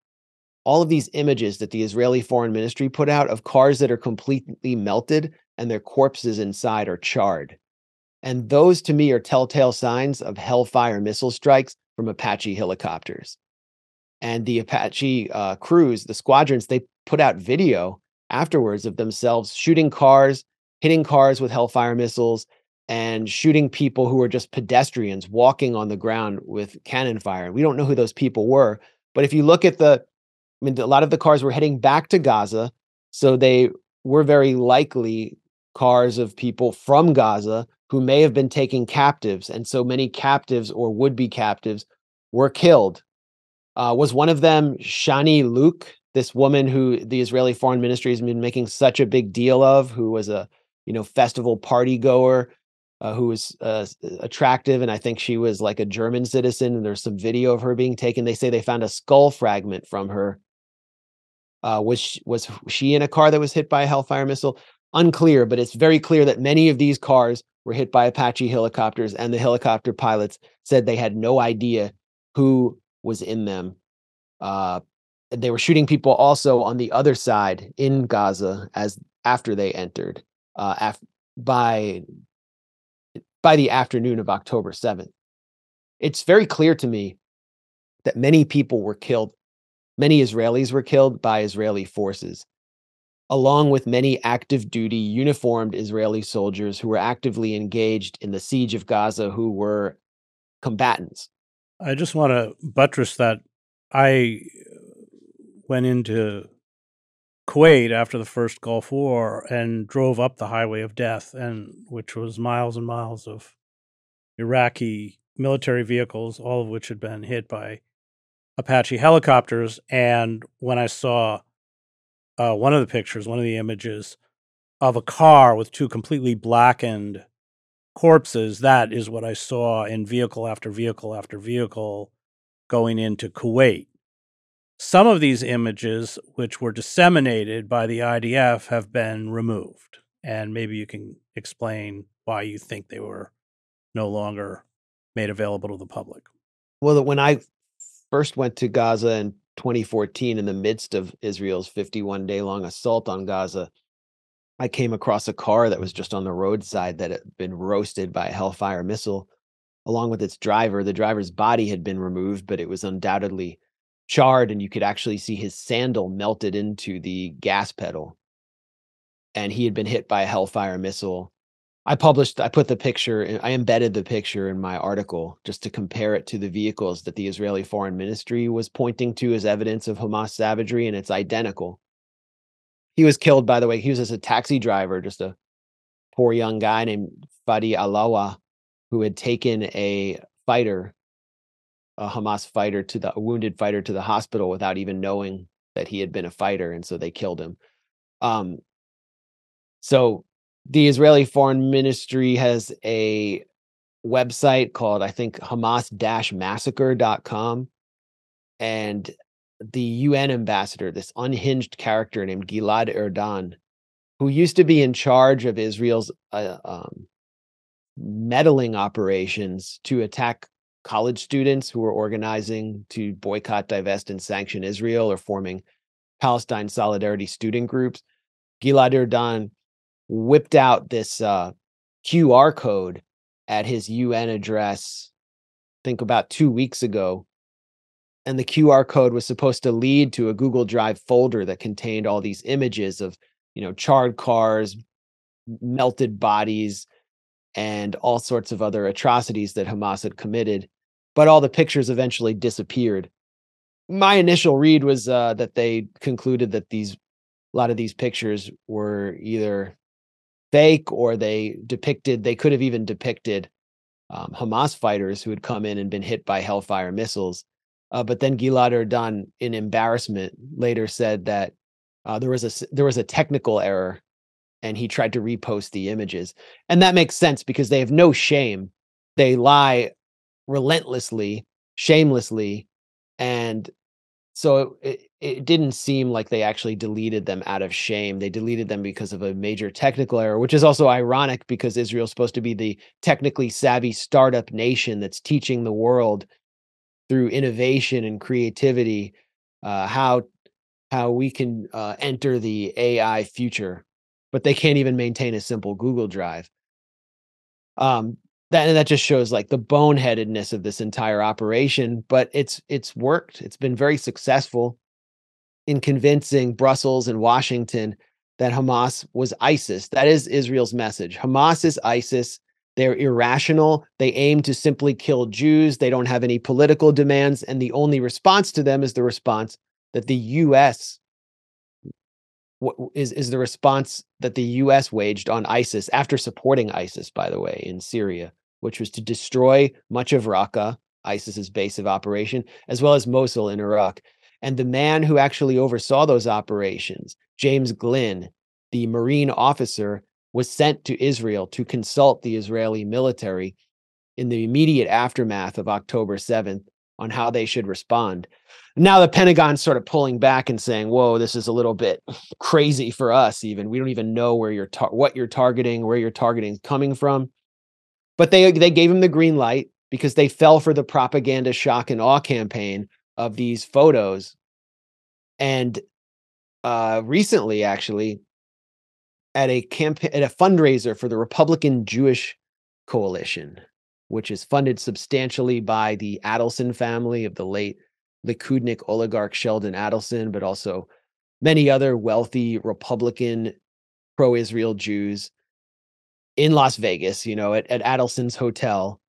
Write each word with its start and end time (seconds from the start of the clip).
all 0.65 0.83
of 0.83 0.89
these 0.89 1.09
images 1.13 1.59
that 1.59 1.71
the 1.71 1.83
Israeli 1.83 2.21
foreign 2.21 2.53
ministry 2.53 2.89
put 2.89 3.09
out 3.09 3.29
of 3.29 3.45
cars 3.45 3.79
that 3.79 3.91
are 3.91 3.97
completely 3.97 4.75
melted 4.75 5.33
and 5.59 5.71
their 5.71 5.81
corpses 5.81 6.39
inside 6.39 6.89
are 6.89 6.97
charred. 6.97 7.57
And 8.23 8.49
those 8.51 8.83
to 8.83 8.93
me 8.93 9.13
are 9.13 9.21
telltale 9.21 9.73
signs 9.73 10.21
of 10.21 10.37
Hellfire 10.37 11.01
missile 11.01 11.31
strikes 11.31 11.77
from 11.95 12.09
Apache 12.09 12.55
helicopters. 12.55 13.39
And 14.21 14.45
the 14.45 14.59
Apache 14.59 15.31
uh, 15.31 15.57
crews, 15.57 16.05
the 16.05 16.15
squadrons, 16.15 16.67
they 16.67 16.81
put 17.05 17.21
out 17.21 17.37
video 17.37 18.01
afterwards 18.31 18.87
of 18.87 18.97
themselves 18.97 19.55
shooting 19.55 19.91
cars, 19.91 20.43
hitting 20.81 21.05
cars 21.05 21.41
with 21.41 21.53
Hellfire 21.53 21.95
missiles, 21.95 22.47
and 22.89 23.29
shooting 23.29 23.69
people 23.71 24.09
who 24.09 24.17
were 24.17 24.29
just 24.29 24.53
pedestrians 24.53 25.29
walking 25.29 25.75
on 25.77 25.89
the 25.89 25.97
ground 25.97 26.41
with 26.45 26.77
cannon 26.85 27.19
fire. 27.21 27.53
We 27.53 27.63
don't 27.63 27.77
know 27.77 27.85
who 27.85 27.95
those 27.97 28.13
people 28.13 28.47
were, 28.49 28.81
but 29.15 29.25
if 29.25 29.33
you 29.33 29.43
look 29.43 29.65
at 29.65 29.79
the, 29.79 30.05
I 30.63 30.65
mean, 30.65 30.79
a 30.79 30.87
lot 30.87 31.03
of 31.03 31.11
the 31.11 31.19
cars 31.19 31.43
were 31.43 31.51
heading 31.51 31.79
back 31.81 32.09
to 32.09 32.19
Gaza, 32.19 32.73
so 33.11 33.37
they 33.37 33.71
were 34.05 34.23
very 34.23 34.55
likely 34.55 35.37
cars 35.75 36.19
of 36.19 36.37
people 36.37 36.73
from 36.73 37.13
Gaza 37.13 37.67
who 37.91 38.01
may 38.01 38.23
have 38.23 38.35
been 38.35 38.49
taking 38.49 38.87
captives, 38.87 39.51
and 39.51 39.67
so 39.67 39.85
many 39.85 40.09
captives 40.09 40.71
or 40.71 40.93
would-be 40.95 41.29
captives 41.29 41.87
were 42.33 42.51
killed 42.51 43.03
Uh, 43.77 43.95
was 43.97 44.15
one 44.15 44.29
of 44.31 44.41
them 44.41 44.77
Shani 44.79 45.45
Louk, 45.45 45.85
this 46.15 46.35
woman 46.35 46.67
who 46.67 46.99
the 47.05 47.21
Israeli 47.21 47.53
Foreign 47.55 47.81
Ministry 47.81 48.11
has 48.13 48.23
been 48.23 48.41
making 48.41 48.69
such 48.69 49.01
a 49.01 49.07
big 49.07 49.33
deal 49.33 49.63
of, 49.63 49.91
who 49.91 50.11
was 50.11 50.29
a 50.29 50.49
you 50.87 50.93
know 50.93 51.05
festival 51.05 51.57
party 51.57 51.99
goer, 51.99 52.49
uh, 53.01 53.15
who 53.15 53.29
was 53.29 53.57
uh, 53.61 53.87
attractive, 54.21 54.83
and 54.83 54.91
I 54.91 54.99
think 54.99 55.19
she 55.19 55.37
was 55.37 55.61
like 55.61 55.81
a 55.81 55.85
German 55.85 56.25
citizen. 56.25 56.77
And 56.77 56.85
there's 56.85 57.03
some 57.03 57.19
video 57.19 57.53
of 57.53 57.63
her 57.63 57.75
being 57.75 57.97
taken. 57.97 58.25
They 58.25 58.35
say 58.35 58.51
they 58.51 58.63
found 58.63 58.83
a 58.83 58.89
skull 58.89 59.31
fragment 59.31 59.87
from 59.87 60.09
her. 60.09 60.41
Uh, 61.63 61.83
was 61.85 61.99
she, 61.99 62.23
was 62.25 62.49
she 62.69 62.95
in 62.95 63.03
a 63.03 63.09
car 63.09 63.31
that 63.31 63.41
was 63.41 63.53
hit 63.53 63.69
by 63.69 63.83
a 63.83 63.87
Hellfire 63.87 64.27
missile? 64.27 64.59
Unclear, 64.95 65.45
but 65.45 65.59
it's 65.59 65.75
very 65.75 65.99
clear 65.99 66.25
that 66.25 66.41
many 66.41 66.69
of 66.69 66.79
these 66.79 66.97
cars 66.97 67.43
were 67.65 67.73
hit 67.73 67.91
by 67.91 68.07
Apache 68.07 68.49
helicopters, 68.49 69.15
and 69.15 69.35
the 69.35 69.39
helicopter 69.39 69.93
pilots 69.93 70.39
said 70.63 70.87
they 70.87 70.97
had 70.97 71.17
no 71.17 71.41
idea 71.41 71.93
who 72.35 72.79
was 73.03 73.21
in 73.21 73.45
them. 73.45 73.75
Uh, 74.41 74.81
they 75.31 75.51
were 75.51 75.59
shooting 75.59 75.87
people 75.87 76.13
also 76.13 76.63
on 76.63 76.77
the 76.77 76.93
other 76.93 77.15
side 77.15 77.73
in 77.77 78.07
Gaza 78.07 78.69
as 78.75 78.99
after 79.25 79.55
they 79.55 79.73
entered 79.73 80.23
uh, 80.55 80.77
af- 80.79 81.01
by 81.37 82.03
by 83.47 83.55
the 83.55 83.71
afternoon 83.71 84.19
of 84.19 84.29
October 84.29 84.73
7th. 84.73 85.13
It's 86.01 86.25
very 86.25 86.47
clear 86.47 86.75
to 86.75 86.87
me 86.89 87.17
that 88.03 88.17
many 88.17 88.45
people 88.45 88.83
were 88.83 88.97
killed, 88.97 89.35
many 89.97 90.21
Israelis 90.21 90.73
were 90.73 90.83
killed 90.83 91.23
by 91.23 91.43
Israeli 91.43 91.85
forces, 91.85 92.45
along 93.31 93.71
with 93.71 93.87
many 93.87 94.21
active 94.25 94.69
duty 94.69 94.97
uniformed 94.97 95.77
Israeli 95.77 96.23
soldiers 96.23 96.81
who 96.81 96.89
were 96.89 96.97
actively 96.97 97.55
engaged 97.55 98.19
in 98.21 98.33
the 98.33 98.41
siege 98.41 98.75
of 98.75 98.85
Gaza 98.85 99.31
who 99.31 99.53
were 99.53 99.97
combatants. 100.61 101.29
I 101.79 101.95
just 101.95 102.17
want 102.17 102.33
to 102.33 102.57
buttress 102.67 103.15
that 103.15 103.43
I 103.93 104.41
uh, 104.61 104.79
went 105.69 105.87
into 105.87 106.49
Kuwait 107.47 107.93
after 107.93 108.19
the 108.19 108.25
first 108.25 108.61
Gulf 108.61 108.91
War 108.91 109.47
and 109.51 109.87
drove 109.87 110.19
up 110.19 110.37
the 110.37 110.49
highway 110.49 110.81
of 110.83 110.95
death, 110.95 111.33
and 111.33 111.85
which 111.89 112.17
was 112.17 112.39
miles 112.39 112.77
and 112.77 112.87
miles 112.87 113.27
of 113.27 113.55
Iraqi 114.39 115.21
military 115.37 115.83
vehicles, 115.83 116.41
all 116.41 116.63
of 116.63 116.69
which 116.69 116.89
had 116.89 116.99
been 117.01 117.23
hit 117.23 117.49
by 117.49 117.81
Apache 118.59 118.97
helicopters. 118.97 119.79
And 119.89 120.45
when 120.59 120.79
I 120.79 120.87
saw 120.87 121.41
uh, 122.39 122.55
one 122.55 122.75
of 122.75 122.81
the 122.81 122.91
pictures, 122.91 123.29
one 123.29 123.39
of 123.39 123.45
the 123.45 123.57
images 123.57 124.17
of 124.81 124.97
a 124.97 125.03
car 125.03 125.55
with 125.55 125.71
two 125.71 125.89
completely 125.89 126.35
blackened 126.35 127.25
corpses, 127.95 128.59
that 128.59 128.93
is 128.93 129.09
what 129.09 129.25
I 129.25 129.33
saw 129.33 129.85
in 129.85 130.05
vehicle 130.05 130.47
after 130.47 130.71
vehicle 130.71 131.15
after 131.15 131.39
vehicle 131.39 132.11
going 132.69 132.99
into 132.99 133.31
Kuwait. 133.31 133.87
Some 134.79 135.07
of 135.07 135.21
these 135.21 135.43
images, 135.43 136.19
which 136.35 136.61
were 136.61 136.73
disseminated 136.73 137.69
by 137.69 137.87
the 137.87 138.01
IDF, 138.01 138.67
have 138.67 138.93
been 138.93 139.31
removed. 139.31 139.99
And 140.23 140.53
maybe 140.53 140.77
you 140.77 140.87
can 140.87 141.17
explain 141.35 142.05
why 142.25 142.43
you 142.43 142.59
think 142.59 142.89
they 142.89 143.01
were 143.01 143.33
no 143.95 144.09
longer 144.09 144.65
made 145.15 145.31
available 145.31 145.71
to 145.71 145.79
the 145.79 145.87
public. 145.87 146.25
Well, 146.81 147.03
when 147.03 147.19
I 147.19 147.41
first 148.11 148.37
went 148.37 148.57
to 148.57 148.69
Gaza 148.69 149.13
in 149.13 149.33
2014, 149.57 150.39
in 150.39 150.45
the 150.45 150.53
midst 150.53 150.95
of 150.95 151.15
Israel's 151.23 151.69
51 151.69 152.27
day 152.27 152.43
long 152.43 152.65
assault 152.65 153.09
on 153.09 153.25
Gaza, 153.25 153.71
I 154.59 154.69
came 154.69 154.93
across 154.93 155.29
a 155.29 155.33
car 155.33 155.71
that 155.71 155.81
was 155.81 155.93
just 155.93 156.13
on 156.13 156.25
the 156.25 156.33
roadside 156.33 156.99
that 156.99 157.11
had 157.11 157.37
been 157.39 157.55
roasted 157.55 158.13
by 158.13 158.29
a 158.29 158.33
Hellfire 158.33 158.83
missile, 158.83 159.29
along 159.87 160.11
with 160.11 160.23
its 160.23 160.37
driver. 160.37 160.85
The 160.85 160.93
driver's 160.93 161.31
body 161.31 161.69
had 161.69 161.83
been 161.83 161.99
removed, 161.99 162.47
but 162.47 162.61
it 162.61 162.69
was 162.69 162.85
undoubtedly 162.85 163.59
charred 164.07 164.51
and 164.51 164.63
you 164.63 164.69
could 164.69 164.83
actually 164.83 165.19
see 165.19 165.35
his 165.35 165.55
sandal 165.55 166.09
melted 166.09 166.55
into 166.55 167.01
the 167.01 167.31
gas 167.41 167.73
pedal. 167.73 168.17
And 169.35 169.53
he 169.53 169.65
had 169.65 169.75
been 169.75 169.87
hit 169.87 170.09
by 170.09 170.23
a 170.23 170.27
hellfire 170.27 170.79
missile. 170.79 171.33
I 171.89 171.95
published 171.95 172.41
i 172.41 172.49
put 172.49 172.67
the 172.67 172.77
picture 172.77 173.25
eh, 173.25 173.39
i 173.45 173.53
embedded 173.53 173.95
the 173.95 174.03
picture 174.03 174.49
in 174.49 174.61
my 174.61 174.77
article 174.77 175.39
just 175.45 175.63
to 175.63 175.71
compare 175.71 176.17
it 176.17 176.27
to 176.27 176.39
the 176.39 176.49
vehicles 176.49 177.03
that 177.03 177.15
the 177.15 177.29
israeli 177.29 177.63
foreign 177.63 177.97
ministry 177.97 178.49
was 178.49 178.69
pointing 178.69 179.15
to 179.15 179.35
as 179.35 179.45
evidence 179.45 179.87
of 179.87 179.97
hamas 179.97 180.31
savagery 180.31 180.89
and 180.89 180.97
it's 180.97 181.13
identical. 181.13 181.79
He 182.97 183.05
was 183.05 183.17
killed 183.17 183.47
by 183.47 183.61
the 183.61 183.69
way 183.69 183.79
he 183.79 183.91
was 183.91 184.01
as 184.01 184.11
a 184.11 184.19
taxi 184.19 184.59
driver 184.59 185.01
just 185.01 185.21
a 185.21 185.37
poor 186.17 186.33
young 186.33 186.59
guy 186.59 186.85
named 186.85 187.29
fadi 187.47 187.77
alawa 187.77 188.37
who 188.91 189.03
had 189.03 189.17
taken 189.17 189.63
a 189.63 190.19
fighter 190.45 190.93
a 191.99 192.09
Hamas 192.09 192.51
fighter 192.51 192.83
to 192.83 192.99
the 192.99 193.13
wounded 193.17 193.59
fighter 193.59 193.83
to 193.83 193.93
the 193.93 194.03
hospital 194.03 194.51
without 194.51 194.79
even 194.79 195.01
knowing 195.01 195.47
that 195.75 195.89
he 195.89 196.01
had 196.01 196.13
been 196.13 196.25
a 196.25 196.31
fighter, 196.31 196.73
and 196.73 196.85
so 196.85 196.99
they 196.99 197.11
killed 197.11 197.41
him. 197.41 197.57
Um, 198.21 198.59
so 199.81 200.25
the 200.69 200.89
Israeli 200.89 201.25
Foreign 201.25 201.71
Ministry 201.71 202.35
has 202.37 202.73
a 202.85 203.45
website 204.05 204.73
called 204.73 205.03
I 205.03 205.11
think 205.11 205.39
Hamas-massacre.com, 205.41 207.69
and 208.59 209.11
the 209.73 209.81
UN 209.81 210.31
ambassador, 210.31 210.91
this 210.91 211.13
unhinged 211.17 211.79
character 211.79 212.27
named 212.27 212.47
Gilad 212.47 212.95
Erdan, 212.95 213.55
who 214.19 214.29
used 214.29 214.57
to 214.57 214.65
be 214.65 214.83
in 214.83 214.93
charge 214.93 215.45
of 215.45 215.59
Israel's 215.59 216.11
uh, 216.33 216.59
um, 216.65 217.07
meddling 217.97 218.77
operations 218.77 219.81
to 219.85 220.03
attack 220.03 220.47
college 220.87 221.19
students 221.19 221.69
who 221.69 221.81
were 221.81 221.91
organizing 221.91 222.87
to 222.89 223.13
boycott, 223.15 223.67
divest, 223.67 224.09
and 224.09 224.23
sanction 224.23 224.63
Israel 224.63 225.11
or 225.11 225.17
forming 225.17 225.63
Palestine 226.21 226.69
Solidarity 226.69 227.27
student 227.27 227.67
groups. 227.67 228.03
Gilad 228.63 228.93
Erdan 228.93 229.51
whipped 230.09 230.55
out 230.55 230.89
this 230.89 231.21
uh, 231.21 231.51
QR 232.07 232.55
code 232.55 233.03
at 233.49 233.67
his 233.67 233.89
UN 233.89 234.29
address, 234.29 235.11
I 235.81 235.89
think 235.89 236.03
about 236.03 236.31
two 236.31 236.53
weeks 236.53 236.85
ago. 236.85 237.27
And 238.25 238.39
the 238.39 238.45
QR 238.45 238.87
code 238.87 239.13
was 239.13 239.27
supposed 239.27 239.65
to 239.65 239.73
lead 239.73 240.13
to 240.13 240.29
a 240.29 240.35
Google 240.35 240.65
Drive 240.65 241.01
folder 241.09 241.45
that 241.45 241.59
contained 241.59 242.07
all 242.07 242.21
these 242.21 242.43
images 242.45 243.01
of, 243.01 243.19
you 243.55 243.63
know, 243.63 243.73
charred 243.73 244.17
cars, 244.17 244.77
melted 245.61 246.21
bodies, 246.21 246.87
and 247.57 247.97
all 247.97 248.21
sorts 248.21 248.53
of 248.53 248.63
other 248.63 248.87
atrocities 248.87 249.55
that 249.55 249.67
Hamas 249.67 250.05
had 250.05 250.17
committed 250.17 250.69
but 251.17 251.27
all 251.27 251.41
the 251.41 251.49
pictures 251.49 251.91
eventually 251.91 252.35
disappeared. 252.35 253.11
My 253.89 254.15
initial 254.15 254.59
read 254.59 254.85
was 254.85 255.09
uh, 255.09 255.35
that 255.35 255.55
they 255.55 255.89
concluded 256.01 256.53
that 256.53 256.71
these 256.71 256.95
a 256.95 257.57
lot 257.57 257.71
of 257.71 257.77
these 257.79 257.95
pictures 257.95 258.51
were 258.69 259.17
either 259.19 259.77
fake 260.53 260.93
or 260.93 261.17
they 261.17 261.57
depicted 261.67 262.23
they 262.23 262.37
could 262.37 262.53
have 262.53 262.63
even 262.63 262.85
depicted 262.85 263.49
um, 264.11 264.33
Hamas 264.37 264.77
fighters 264.77 265.23
who 265.23 265.31
had 265.31 265.43
come 265.43 265.65
in 265.65 265.79
and 265.79 265.91
been 265.91 266.03
hit 266.03 266.25
by 266.25 266.41
Hellfire 266.41 266.93
missiles. 266.93 267.45
Uh, 267.91 268.05
but 268.05 268.21
then 268.21 268.37
Gilad 268.37 268.73
Erdan, 268.73 269.29
in 269.41 269.55
embarrassment, 269.55 270.35
later 270.57 270.87
said 270.87 271.25
that 271.25 271.55
uh, 272.05 272.19
there 272.19 272.31
was 272.31 272.45
a 272.45 272.67
there 272.73 272.85
was 272.85 272.99
a 272.99 273.03
technical 273.03 273.61
error, 273.61 274.01
and 274.63 274.77
he 274.77 274.87
tried 274.87 275.15
to 275.15 275.21
repost 275.21 275.71
the 275.71 275.89
images, 275.89 276.35
and 276.69 276.83
that 276.83 276.95
makes 276.95 277.17
sense 277.17 277.43
because 277.43 277.69
they 277.71 277.81
have 277.81 277.91
no 277.91 278.13
shame. 278.13 278.71
They 279.17 279.37
lie 279.37 279.93
relentlessly, 280.47 281.45
shamelessly, 281.77 282.67
and 283.19 283.71
so 284.35 284.77
it, 284.83 285.03
it 285.23 285.45
didn't 285.47 285.73
seem 285.73 286.11
like 286.11 286.29
they 286.29 286.43
actually 286.43 286.77
deleted 286.77 287.25
them 287.25 287.43
out 287.47 287.63
of 287.63 287.75
shame. 287.75 288.19
They 288.19 288.29
deleted 288.29 288.69
them 288.69 288.83
because 288.83 289.15
of 289.15 289.23
a 289.23 289.35
major 289.35 289.71
technical 289.71 290.21
error, 290.21 290.39
which 290.39 290.53
is 290.55 290.63
also 290.63 290.89
ironic 290.89 291.47
because 291.47 291.79
Israel's 291.79 292.11
supposed 292.11 292.35
to 292.35 292.43
be 292.43 292.53
the 292.55 292.79
technically 293.01 293.49
savvy 293.49 293.93
startup 293.93 294.53
nation 294.53 295.01
that's 295.01 295.21
teaching 295.21 295.65
the 295.65 295.73
world 295.73 296.27
through 297.09 297.29
innovation 297.29 298.05
and 298.05 298.21
creativity 298.21 299.15
uh, 299.63 299.87
how 299.87 300.23
how 300.91 301.11
we 301.11 301.31
can 301.31 301.67
uh, 301.73 301.97
enter 301.99 302.39
the 302.39 302.73
AI 302.77 303.25
future, 303.25 303.85
but 304.33 304.45
they 304.45 304.55
can't 304.55 304.79
even 304.79 304.97
maintain 304.97 305.35
a 305.35 305.41
simple 305.41 305.75
Google 305.75 306.09
Drive. 306.09 306.49
Um, 307.77 308.19
that 308.51 308.69
and 308.69 308.77
that 308.77 308.87
just 308.87 309.05
shows 309.05 309.33
like 309.33 309.49
the 309.49 309.59
boneheadedness 309.59 310.53
of 310.53 310.63
this 310.63 310.81
entire 310.81 311.23
operation 311.23 312.05
but 312.09 312.31
it's 312.33 312.61
it's 312.69 312.95
worked. 312.95 313.43
It's 313.43 313.57
been 313.57 313.77
very 313.77 313.97
successful 313.97 314.79
in 315.67 315.81
convincing 315.81 316.55
brussels 316.55 317.09
and 317.09 317.21
washington 317.21 317.97
that 318.39 318.53
hamas 318.53 319.07
was 319.15 319.35
isis. 319.41 319.89
That 319.89 320.07
is 320.09 320.27
israel's 320.29 320.75
message. 320.75 321.17
Hamas 321.17 321.65
is 321.65 321.81
isis. 321.83 322.39
They're 322.77 322.95
irrational. 322.95 323.87
They 323.99 324.13
aim 324.13 324.43
to 324.43 324.53
simply 324.53 324.95
kill 324.95 325.27
jews. 325.27 325.79
They 325.79 325.91
don't 325.91 326.07
have 326.07 326.23
any 326.23 326.39
political 326.39 326.93
demands 326.93 327.43
and 327.43 327.61
the 327.61 327.73
only 327.73 328.01
response 328.01 328.53
to 328.53 328.63
them 328.63 328.83
is 328.83 328.93
the 328.93 329.03
response 329.03 329.59
that 329.93 330.07
the 330.07 330.17
us 330.17 331.01
what 332.59 332.77
is 332.95 333.13
is 333.13 333.31
the 333.31 333.39
response 333.39 334.05
that 334.21 334.35
the 334.35 334.43
U.S. 334.43 334.91
waged 334.91 335.29
on 335.29 335.47
ISIS 335.47 335.89
after 335.93 336.17
supporting 336.17 336.71
ISIS, 336.73 337.11
by 337.11 337.31
the 337.31 337.41
way, 337.41 337.63
in 337.67 337.81
Syria, 337.81 338.33
which 338.61 338.81
was 338.81 338.91
to 338.91 339.01
destroy 339.01 339.71
much 339.91 340.13
of 340.13 340.25
Raqqa, 340.25 340.77
ISIS's 341.05 341.51
base 341.51 341.79
of 341.79 341.87
operation, 341.87 342.45
as 342.69 342.83
well 342.83 342.95
as 342.95 343.07
Mosul 343.07 343.49
in 343.49 343.61
Iraq. 343.61 344.01
And 344.43 344.57
the 344.57 344.65
man 344.65 345.03
who 345.03 345.19
actually 345.19 345.59
oversaw 345.59 346.07
those 346.07 346.27
operations, 346.27 347.17
James 347.39 347.73
Glynn, 347.73 348.31
the 348.73 348.87
Marine 348.87 349.31
officer, 349.31 350.03
was 350.33 350.51
sent 350.51 350.85
to 350.85 351.03
Israel 351.03 351.47
to 351.49 351.65
consult 351.65 352.23
the 352.23 352.37
Israeli 352.37 352.85
military 352.85 353.55
in 354.17 354.29
the 354.29 354.45
immediate 354.45 354.89
aftermath 354.89 355.59
of 355.59 355.69
October 355.69 356.17
7th 356.17 356.65
on 356.99 357.11
how 357.11 357.31
they 357.31 357.47
should 357.47 357.67
respond. 357.67 358.27
Now 358.77 359.01
the 359.01 359.09
Pentagon's 359.09 359.63
sort 359.63 359.77
of 359.77 359.87
pulling 359.87 360.19
back 360.19 360.51
and 360.51 360.61
saying, 360.61 360.89
"Whoa, 360.89 361.19
this 361.19 361.35
is 361.35 361.47
a 361.47 361.53
little 361.53 361.75
bit 361.75 362.03
crazy 362.39 362.91
for 362.91 363.13
us. 363.13 363.45
Even 363.45 363.71
we 363.71 363.79
don't 363.79 363.89
even 363.89 364.15
know 364.15 364.35
where 364.35 364.53
you're 364.53 364.67
tar- 364.67 364.95
what 364.95 365.17
you're 365.17 365.27
targeting, 365.27 365.87
where 365.87 365.97
you're 365.97 366.11
targeting 366.11 366.59
coming 366.63 366.95
from." 366.95 367.31
But 368.19 368.31
they 368.31 368.51
they 368.53 368.71
gave 368.71 368.91
him 368.91 369.01
the 369.01 369.09
green 369.09 369.37
light 369.37 369.71
because 369.91 370.15
they 370.15 370.29
fell 370.29 370.61
for 370.61 370.75
the 370.75 370.85
propaganda 370.85 371.53
shock 371.53 371.91
and 371.91 372.01
awe 372.01 372.21
campaign 372.21 372.89
of 373.17 373.37
these 373.37 373.65
photos. 373.65 374.37
And 375.39 375.79
uh, 376.65 377.03
recently, 377.05 377.65
actually, 377.65 378.21
at 379.35 379.51
a 379.51 379.63
campaign 379.63 380.11
at 380.13 380.23
a 380.23 380.35
fundraiser 380.35 380.99
for 380.99 381.09
the 381.09 381.17
Republican 381.17 381.85
Jewish 381.85 382.37
Coalition, 382.87 383.61
which 384.09 384.31
is 384.31 384.45
funded 384.45 384.79
substantially 384.79 385.61
by 385.61 385.97
the 385.97 386.21
Adelson 386.25 386.75
family 386.75 387.25
of 387.25 387.35
the 387.35 387.47
late 387.47 387.79
Likudnik 388.27 388.83
oligarch 388.89 389.35
Sheldon 389.35 389.75
Adelson, 389.75 390.33
but 390.33 390.43
also 390.43 390.89
many 391.41 391.71
other 391.71 391.97
wealthy 391.97 392.59
Republican 392.59 393.55
pro-Israel 394.17 394.75
Jews 394.75 395.31
in 396.37 396.53
Las 396.53 396.77
Vegas, 396.77 397.27
you 397.27 397.37
know, 397.37 397.55
at, 397.55 397.71
at 397.71 397.83
Adelson's 397.83 398.37
hotel. 398.37 399.01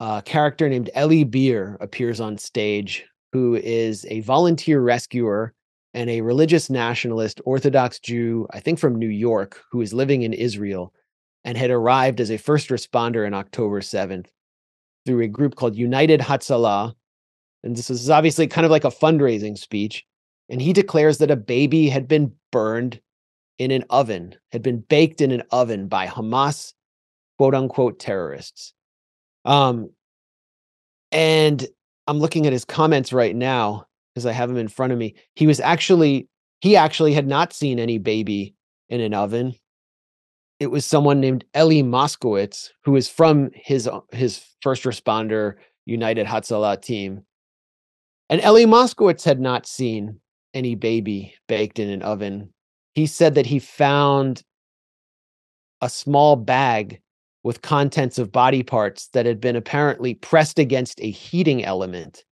A 0.00 0.22
character 0.24 0.68
named 0.68 0.90
Eli 0.96 1.24
Beer 1.24 1.76
appears 1.80 2.20
on 2.20 2.36
stage, 2.36 3.04
who 3.32 3.54
is 3.56 4.04
a 4.08 4.20
volunteer 4.20 4.80
rescuer 4.80 5.54
and 5.94 6.08
a 6.10 6.22
religious 6.22 6.70
nationalist 6.70 7.40
Orthodox 7.44 7.98
Jew, 7.98 8.46
I 8.50 8.60
think 8.60 8.78
from 8.78 8.98
New 8.98 9.08
York, 9.08 9.62
who 9.70 9.80
is 9.80 9.92
living 9.92 10.22
in 10.22 10.32
Israel 10.32 10.92
and 11.44 11.58
had 11.58 11.70
arrived 11.70 12.20
as 12.20 12.30
a 12.30 12.36
first 12.36 12.68
responder 12.68 13.26
on 13.26 13.34
October 13.34 13.80
7th 13.80 14.26
through 15.04 15.22
a 15.22 15.28
group 15.28 15.56
called 15.56 15.74
United 15.74 16.20
Hatzalah. 16.20 16.94
And 17.64 17.76
this 17.76 17.90
is 17.90 18.10
obviously 18.10 18.46
kind 18.46 18.64
of 18.64 18.70
like 18.70 18.84
a 18.84 18.90
fundraising 18.90 19.58
speech. 19.58 20.04
And 20.48 20.60
he 20.60 20.72
declares 20.72 21.18
that 21.18 21.30
a 21.30 21.36
baby 21.36 21.88
had 21.88 22.06
been 22.06 22.32
burned 22.50 23.00
in 23.58 23.70
an 23.70 23.84
oven, 23.90 24.34
had 24.50 24.62
been 24.62 24.80
baked 24.80 25.20
in 25.20 25.30
an 25.30 25.42
oven 25.50 25.88
by 25.88 26.06
Hamas, 26.06 26.74
quote 27.38 27.54
unquote, 27.54 27.98
terrorists. 27.98 28.74
Um, 29.44 29.90
and 31.10 31.66
I'm 32.06 32.18
looking 32.18 32.46
at 32.46 32.52
his 32.52 32.64
comments 32.64 33.12
right 33.12 33.34
now 33.34 33.86
because 34.14 34.26
I 34.26 34.32
have 34.32 34.50
him 34.50 34.56
in 34.56 34.68
front 34.68 34.92
of 34.92 34.98
me. 34.98 35.14
He 35.36 35.46
was 35.46 35.60
actually, 35.60 36.28
he 36.60 36.76
actually 36.76 37.12
had 37.12 37.26
not 37.26 37.52
seen 37.52 37.78
any 37.78 37.98
baby 37.98 38.54
in 38.88 39.00
an 39.00 39.14
oven 39.14 39.54
it 40.62 40.70
was 40.70 40.86
someone 40.86 41.18
named 41.18 41.44
Eli 41.56 41.82
Moskowitz, 41.82 42.70
who 42.84 42.94
is 42.94 43.08
from 43.08 43.50
his 43.52 43.90
his 44.12 44.44
first 44.60 44.84
responder 44.84 45.54
United 45.86 46.24
Hatzalah 46.24 46.80
team. 46.80 47.24
And 48.30 48.40
Eli 48.40 48.64
Moskowitz 48.64 49.24
had 49.24 49.40
not 49.40 49.66
seen 49.66 50.20
any 50.54 50.76
baby 50.76 51.34
baked 51.48 51.80
in 51.80 51.90
an 51.90 52.02
oven. 52.02 52.50
He 52.94 53.06
said 53.06 53.34
that 53.34 53.46
he 53.46 53.58
found 53.58 54.44
a 55.80 55.88
small 55.88 56.36
bag 56.36 57.00
with 57.42 57.62
contents 57.62 58.16
of 58.16 58.30
body 58.30 58.62
parts 58.62 59.08
that 59.14 59.26
had 59.26 59.40
been 59.40 59.56
apparently 59.56 60.14
pressed 60.14 60.60
against 60.60 61.00
a 61.00 61.10
heating 61.10 61.64
element. 61.64 62.24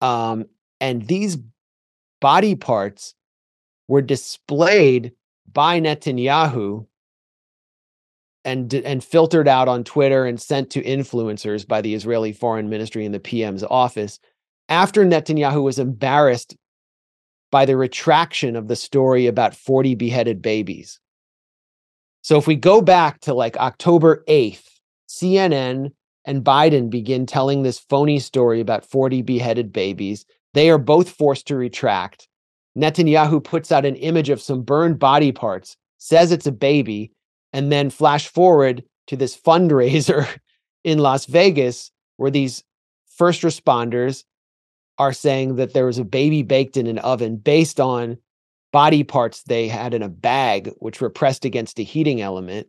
Um, 0.00 0.46
and 0.80 1.06
these 1.06 1.36
body 2.22 2.54
parts 2.54 3.14
were 3.88 4.00
displayed 4.00 5.12
by 5.52 5.80
Netanyahu 5.80 6.86
and 8.44 8.72
and 8.74 9.02
filtered 9.02 9.48
out 9.48 9.68
on 9.68 9.84
Twitter 9.84 10.24
and 10.26 10.40
sent 10.40 10.70
to 10.70 10.82
influencers 10.82 11.66
by 11.66 11.80
the 11.80 11.94
Israeli 11.94 12.32
Foreign 12.32 12.68
Ministry 12.68 13.04
and 13.04 13.14
the 13.14 13.20
PM's 13.20 13.64
office 13.64 14.18
after 14.68 15.04
Netanyahu 15.04 15.62
was 15.62 15.78
embarrassed 15.78 16.56
by 17.50 17.64
the 17.64 17.76
retraction 17.76 18.56
of 18.56 18.68
the 18.68 18.76
story 18.76 19.26
about 19.26 19.54
40 19.54 19.94
beheaded 19.94 20.42
babies. 20.42 20.98
So 22.22 22.38
if 22.38 22.46
we 22.46 22.56
go 22.56 22.80
back 22.80 23.20
to 23.20 23.34
like 23.34 23.56
October 23.56 24.24
8th, 24.28 24.64
CNN 25.08 25.92
and 26.24 26.44
Biden 26.44 26.90
begin 26.90 27.26
telling 27.26 27.62
this 27.62 27.78
phony 27.78 28.18
story 28.18 28.60
about 28.60 28.84
40 28.84 29.22
beheaded 29.22 29.72
babies. 29.72 30.24
They 30.54 30.70
are 30.70 30.78
both 30.78 31.10
forced 31.10 31.46
to 31.48 31.56
retract. 31.56 32.28
Netanyahu 32.76 33.42
puts 33.42 33.70
out 33.70 33.84
an 33.84 33.96
image 33.96 34.30
of 34.30 34.40
some 34.40 34.62
burned 34.62 34.98
body 34.98 35.32
parts, 35.32 35.76
says 35.98 36.32
it's 36.32 36.46
a 36.46 36.52
baby, 36.52 37.12
and 37.54 37.70
then 37.70 37.88
flash 37.88 38.28
forward 38.28 38.82
to 39.06 39.16
this 39.16 39.34
fundraiser 39.34 40.28
in 40.84 40.98
Las 40.98 41.24
Vegas 41.24 41.90
where 42.18 42.30
these 42.30 42.64
first 43.06 43.42
responders 43.42 44.24
are 44.98 45.12
saying 45.12 45.56
that 45.56 45.72
there 45.72 45.86
was 45.86 45.98
a 45.98 46.04
baby 46.04 46.42
baked 46.42 46.76
in 46.76 46.86
an 46.86 46.98
oven 46.98 47.36
based 47.36 47.80
on 47.80 48.18
body 48.72 49.04
parts 49.04 49.44
they 49.44 49.68
had 49.68 49.94
in 49.94 50.02
a 50.02 50.08
bag, 50.08 50.70
which 50.78 51.00
were 51.00 51.10
pressed 51.10 51.44
against 51.44 51.78
a 51.78 51.84
heating 51.84 52.20
element. 52.20 52.66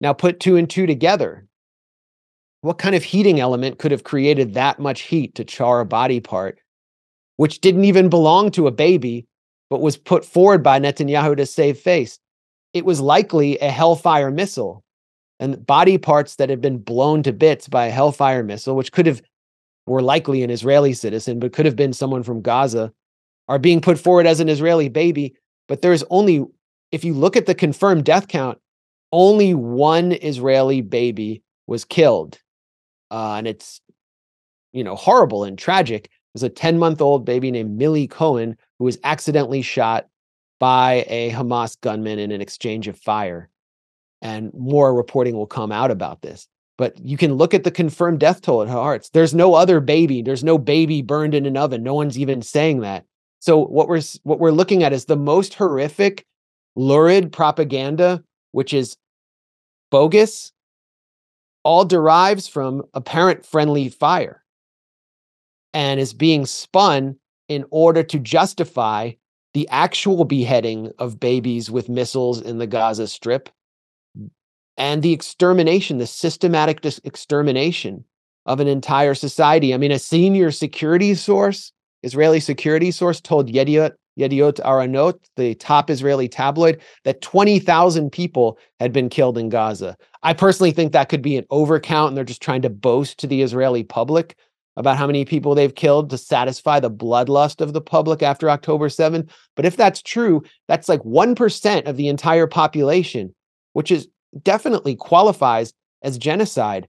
Now, 0.00 0.12
put 0.12 0.38
two 0.38 0.56
and 0.56 0.70
two 0.70 0.86
together. 0.86 1.46
What 2.60 2.78
kind 2.78 2.94
of 2.94 3.02
heating 3.02 3.40
element 3.40 3.78
could 3.78 3.90
have 3.90 4.04
created 4.04 4.54
that 4.54 4.78
much 4.78 5.02
heat 5.02 5.34
to 5.34 5.44
char 5.44 5.80
a 5.80 5.86
body 5.86 6.20
part, 6.20 6.60
which 7.36 7.60
didn't 7.60 7.84
even 7.84 8.08
belong 8.08 8.52
to 8.52 8.68
a 8.68 8.72
baby, 8.72 9.26
but 9.70 9.80
was 9.80 9.96
put 9.96 10.24
forward 10.24 10.62
by 10.62 10.78
Netanyahu 10.78 11.36
to 11.36 11.46
save 11.46 11.78
face? 11.78 12.18
It 12.74 12.84
was 12.84 13.00
likely 13.00 13.56
a 13.58 13.70
Hellfire 13.70 14.30
missile 14.30 14.84
and 15.40 15.64
body 15.64 15.96
parts 15.96 16.36
that 16.36 16.50
had 16.50 16.60
been 16.60 16.78
blown 16.78 17.22
to 17.22 17.32
bits 17.32 17.68
by 17.68 17.86
a 17.86 17.90
Hellfire 17.90 18.42
missile, 18.42 18.76
which 18.76 18.92
could 18.92 19.06
have 19.06 19.22
were 19.86 20.02
likely 20.02 20.42
an 20.42 20.50
Israeli 20.50 20.92
citizen, 20.92 21.38
but 21.38 21.52
could 21.52 21.66
have 21.66 21.76
been 21.76 21.92
someone 21.92 22.22
from 22.22 22.40
Gaza, 22.40 22.92
are 23.48 23.58
being 23.58 23.80
put 23.80 23.98
forward 23.98 24.26
as 24.26 24.40
an 24.40 24.48
Israeli 24.48 24.88
baby. 24.88 25.34
But 25.68 25.82
there's 25.82 26.02
only, 26.10 26.44
if 26.90 27.04
you 27.04 27.12
look 27.12 27.36
at 27.36 27.46
the 27.46 27.54
confirmed 27.54 28.04
death 28.04 28.28
count, 28.28 28.58
only 29.12 29.54
one 29.54 30.12
Israeli 30.12 30.80
baby 30.80 31.42
was 31.66 31.84
killed. 31.84 32.40
Uh, 33.10 33.34
and 33.34 33.46
it's, 33.46 33.80
you 34.72 34.82
know, 34.82 34.96
horrible 34.96 35.44
and 35.44 35.58
tragic. 35.58 36.10
There's 36.34 36.42
a 36.42 36.48
10 36.48 36.78
month 36.78 37.00
old 37.00 37.24
baby 37.24 37.50
named 37.50 37.76
Millie 37.76 38.08
Cohen 38.08 38.56
who 38.78 38.86
was 38.86 38.98
accidentally 39.04 39.62
shot 39.62 40.08
by 40.58 41.04
a 41.08 41.30
Hamas 41.30 41.80
gunman 41.80 42.18
in 42.18 42.30
an 42.30 42.40
exchange 42.40 42.88
of 42.88 42.98
fire. 42.98 43.48
And 44.22 44.52
more 44.54 44.94
reporting 44.94 45.36
will 45.36 45.46
come 45.46 45.72
out 45.72 45.90
about 45.90 46.22
this. 46.22 46.48
But 46.76 46.98
you 47.04 47.16
can 47.16 47.34
look 47.34 47.54
at 47.54 47.64
the 47.64 47.70
confirmed 47.70 48.20
death 48.20 48.40
toll 48.40 48.62
at 48.62 48.68
Haaretz. 48.68 49.10
There's 49.12 49.34
no 49.34 49.54
other 49.54 49.80
baby. 49.80 50.22
There's 50.22 50.42
no 50.42 50.58
baby 50.58 51.02
burned 51.02 51.34
in 51.34 51.46
an 51.46 51.56
oven. 51.56 51.82
No 51.82 51.94
one's 51.94 52.18
even 52.18 52.42
saying 52.42 52.80
that. 52.80 53.04
So 53.40 53.58
what 53.58 53.88
we're 53.88 54.00
what 54.22 54.40
we're 54.40 54.50
looking 54.50 54.82
at 54.82 54.92
is 54.92 55.04
the 55.04 55.16
most 55.16 55.54
horrific, 55.54 56.24
lurid 56.74 57.30
propaganda, 57.30 58.24
which 58.52 58.72
is 58.72 58.96
bogus, 59.90 60.50
all 61.62 61.84
derives 61.84 62.48
from 62.48 62.82
apparent 62.94 63.44
friendly 63.44 63.88
fire 63.88 64.42
and 65.72 66.00
is 66.00 66.14
being 66.14 66.46
spun 66.46 67.16
in 67.48 67.64
order 67.70 68.02
to 68.02 68.18
justify 68.18 69.10
the 69.54 69.68
actual 69.70 70.24
beheading 70.24 70.92
of 70.98 71.20
babies 71.20 71.70
with 71.70 71.88
missiles 71.88 72.40
in 72.40 72.58
the 72.58 72.66
Gaza 72.66 73.06
Strip, 73.06 73.48
and 74.76 75.02
the 75.02 75.12
extermination, 75.12 75.98
the 75.98 76.06
systematic 76.06 76.80
dis- 76.80 77.00
extermination 77.04 78.04
of 78.46 78.60
an 78.60 78.66
entire 78.66 79.14
society. 79.14 79.72
I 79.72 79.78
mean, 79.78 79.92
a 79.92 79.98
senior 79.98 80.50
security 80.50 81.14
source, 81.14 81.72
Israeli 82.02 82.40
security 82.40 82.90
source, 82.90 83.20
told 83.20 83.48
Yediot, 83.48 83.92
Yediot 84.18 84.60
Ahronot, 84.60 85.14
the 85.36 85.54
top 85.54 85.90
Israeli 85.90 86.28
tabloid, 86.28 86.80
that 87.04 87.22
20,000 87.22 88.10
people 88.10 88.58
had 88.80 88.92
been 88.92 89.08
killed 89.08 89.38
in 89.38 89.48
Gaza. 89.48 89.96
I 90.22 90.34
personally 90.34 90.72
think 90.72 90.92
that 90.92 91.08
could 91.08 91.22
be 91.22 91.36
an 91.36 91.44
overcount, 91.50 92.08
and 92.08 92.16
they're 92.16 92.24
just 92.24 92.42
trying 92.42 92.62
to 92.62 92.70
boast 92.70 93.18
to 93.20 93.26
the 93.26 93.42
Israeli 93.42 93.84
public 93.84 94.36
about 94.76 94.96
how 94.96 95.06
many 95.06 95.24
people 95.24 95.54
they've 95.54 95.74
killed 95.74 96.10
to 96.10 96.18
satisfy 96.18 96.80
the 96.80 96.90
bloodlust 96.90 97.60
of 97.60 97.72
the 97.72 97.80
public 97.80 98.22
after 98.22 98.50
October 98.50 98.88
7. 98.88 99.28
But 99.54 99.64
if 99.64 99.76
that's 99.76 100.02
true, 100.02 100.42
that's 100.68 100.88
like 100.88 101.00
1% 101.02 101.86
of 101.86 101.96
the 101.96 102.08
entire 102.08 102.46
population, 102.46 103.34
which 103.72 103.90
is 103.90 104.08
definitely 104.42 104.96
qualifies 104.96 105.72
as 106.02 106.18
genocide. 106.18 106.88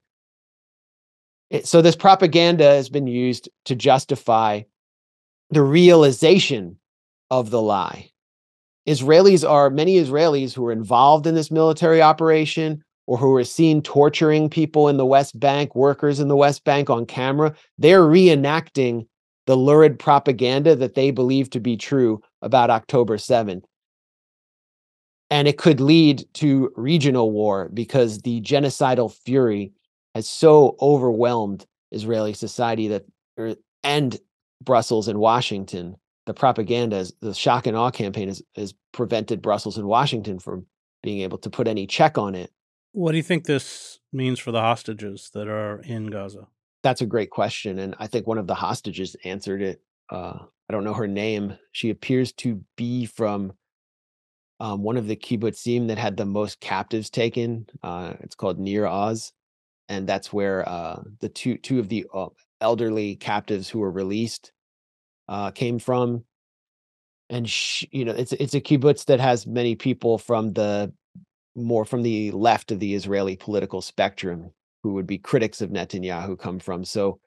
So 1.63 1.81
this 1.81 1.95
propaganda 1.95 2.63
has 2.63 2.89
been 2.89 3.07
used 3.07 3.49
to 3.65 3.75
justify 3.75 4.61
the 5.51 5.61
realization 5.61 6.79
of 7.29 7.51
the 7.51 7.61
lie. 7.61 8.09
Israelis 8.87 9.47
are 9.47 9.69
many 9.69 9.97
Israelis 9.97 10.53
who 10.53 10.65
are 10.65 10.71
involved 10.71 11.27
in 11.27 11.35
this 11.35 11.51
military 11.51 12.01
operation 12.01 12.83
or 13.07 13.17
who 13.17 13.35
are 13.35 13.43
seen 13.43 13.81
torturing 13.81 14.49
people 14.49 14.87
in 14.89 14.97
the 14.97 15.05
West 15.05 15.39
Bank, 15.39 15.75
workers 15.75 16.19
in 16.19 16.27
the 16.27 16.35
West 16.35 16.63
Bank 16.63 16.89
on 16.89 17.05
camera, 17.05 17.53
they're 17.77 18.03
reenacting 18.03 19.05
the 19.45 19.55
lurid 19.55 19.99
propaganda 19.99 20.75
that 20.75 20.95
they 20.95 21.11
believe 21.11 21.49
to 21.51 21.59
be 21.59 21.77
true 21.77 22.21
about 22.41 22.69
October 22.69 23.17
7th. 23.17 23.63
And 25.29 25.47
it 25.47 25.57
could 25.57 25.79
lead 25.79 26.25
to 26.35 26.71
regional 26.75 27.31
war 27.31 27.69
because 27.73 28.19
the 28.19 28.41
genocidal 28.41 29.13
fury 29.13 29.71
has 30.13 30.27
so 30.27 30.75
overwhelmed 30.81 31.65
Israeli 31.91 32.33
society 32.33 32.87
that, 32.87 33.05
er, 33.39 33.55
and 33.83 34.17
Brussels 34.63 35.07
and 35.07 35.19
Washington, 35.19 35.95
the 36.25 36.33
propaganda, 36.33 37.05
the 37.21 37.33
shock 37.33 37.67
and 37.67 37.77
awe 37.77 37.91
campaign 37.91 38.29
has, 38.29 38.41
has 38.55 38.73
prevented 38.93 39.41
Brussels 39.41 39.77
and 39.77 39.87
Washington 39.87 40.39
from 40.39 40.65
being 41.03 41.21
able 41.21 41.37
to 41.39 41.49
put 41.49 41.67
any 41.67 41.85
check 41.85 42.17
on 42.17 42.33
it. 42.33 42.51
What 42.95 43.11
do 43.11 43.17
you 43.17 43.23
think 43.23 43.43
this 43.43 43.99
means 44.13 44.39
for 44.39 44.53
the 44.53 44.61
hostages 44.61 45.29
that 45.33 45.49
are 45.49 45.81
in 45.81 46.07
Gaza? 46.07 46.47
That's 46.81 47.01
a 47.01 47.05
great 47.05 47.29
question. 47.29 47.77
And 47.79 47.93
I 47.99 48.07
think 48.07 48.25
one 48.25 48.37
of 48.37 48.47
the 48.47 48.55
hostages 48.55 49.17
answered 49.25 49.61
it. 49.61 49.81
Uh, 50.09 50.39
I 50.69 50.71
don't 50.71 50.85
know 50.85 50.93
her 50.93 51.07
name. 51.07 51.57
She 51.73 51.89
appears 51.89 52.31
to 52.33 52.61
be 52.77 53.05
from 53.05 53.51
um, 54.61 54.81
one 54.81 54.95
of 54.95 55.07
the 55.07 55.17
kibbutzim 55.17 55.89
that 55.89 55.97
had 55.97 56.15
the 56.15 56.25
most 56.25 56.61
captives 56.61 57.09
taken. 57.09 57.67
Uh, 57.83 58.13
it's 58.21 58.33
called 58.33 58.59
Nir 58.59 58.87
Oz. 58.87 59.33
And 59.89 60.07
that's 60.07 60.31
where 60.31 60.67
uh, 60.67 61.03
the 61.19 61.27
two 61.27 61.57
two 61.57 61.79
of 61.79 61.89
the 61.89 62.05
uh, 62.13 62.29
elderly 62.61 63.17
captives 63.17 63.67
who 63.67 63.79
were 63.79 63.91
released 63.91 64.53
uh, 65.27 65.51
came 65.51 65.79
from. 65.79 66.23
And 67.29 67.49
she, 67.49 67.89
you 67.91 68.05
know, 68.05 68.13
it's 68.13 68.31
it's 68.31 68.53
a 68.53 68.61
kibbutz 68.61 69.03
that 69.07 69.19
has 69.19 69.45
many 69.45 69.75
people 69.75 70.17
from 70.17 70.53
the 70.53 70.93
more 71.55 71.85
from 71.85 72.03
the 72.03 72.31
left 72.31 72.71
of 72.71 72.79
the 72.79 72.93
Israeli 72.93 73.35
political 73.35 73.81
spectrum 73.81 74.51
who 74.83 74.93
would 74.93 75.07
be 75.07 75.17
critics 75.17 75.61
of 75.61 75.69
Netanyahu 75.69 76.37
come 76.37 76.59
from. 76.59 76.85
So 76.85 77.19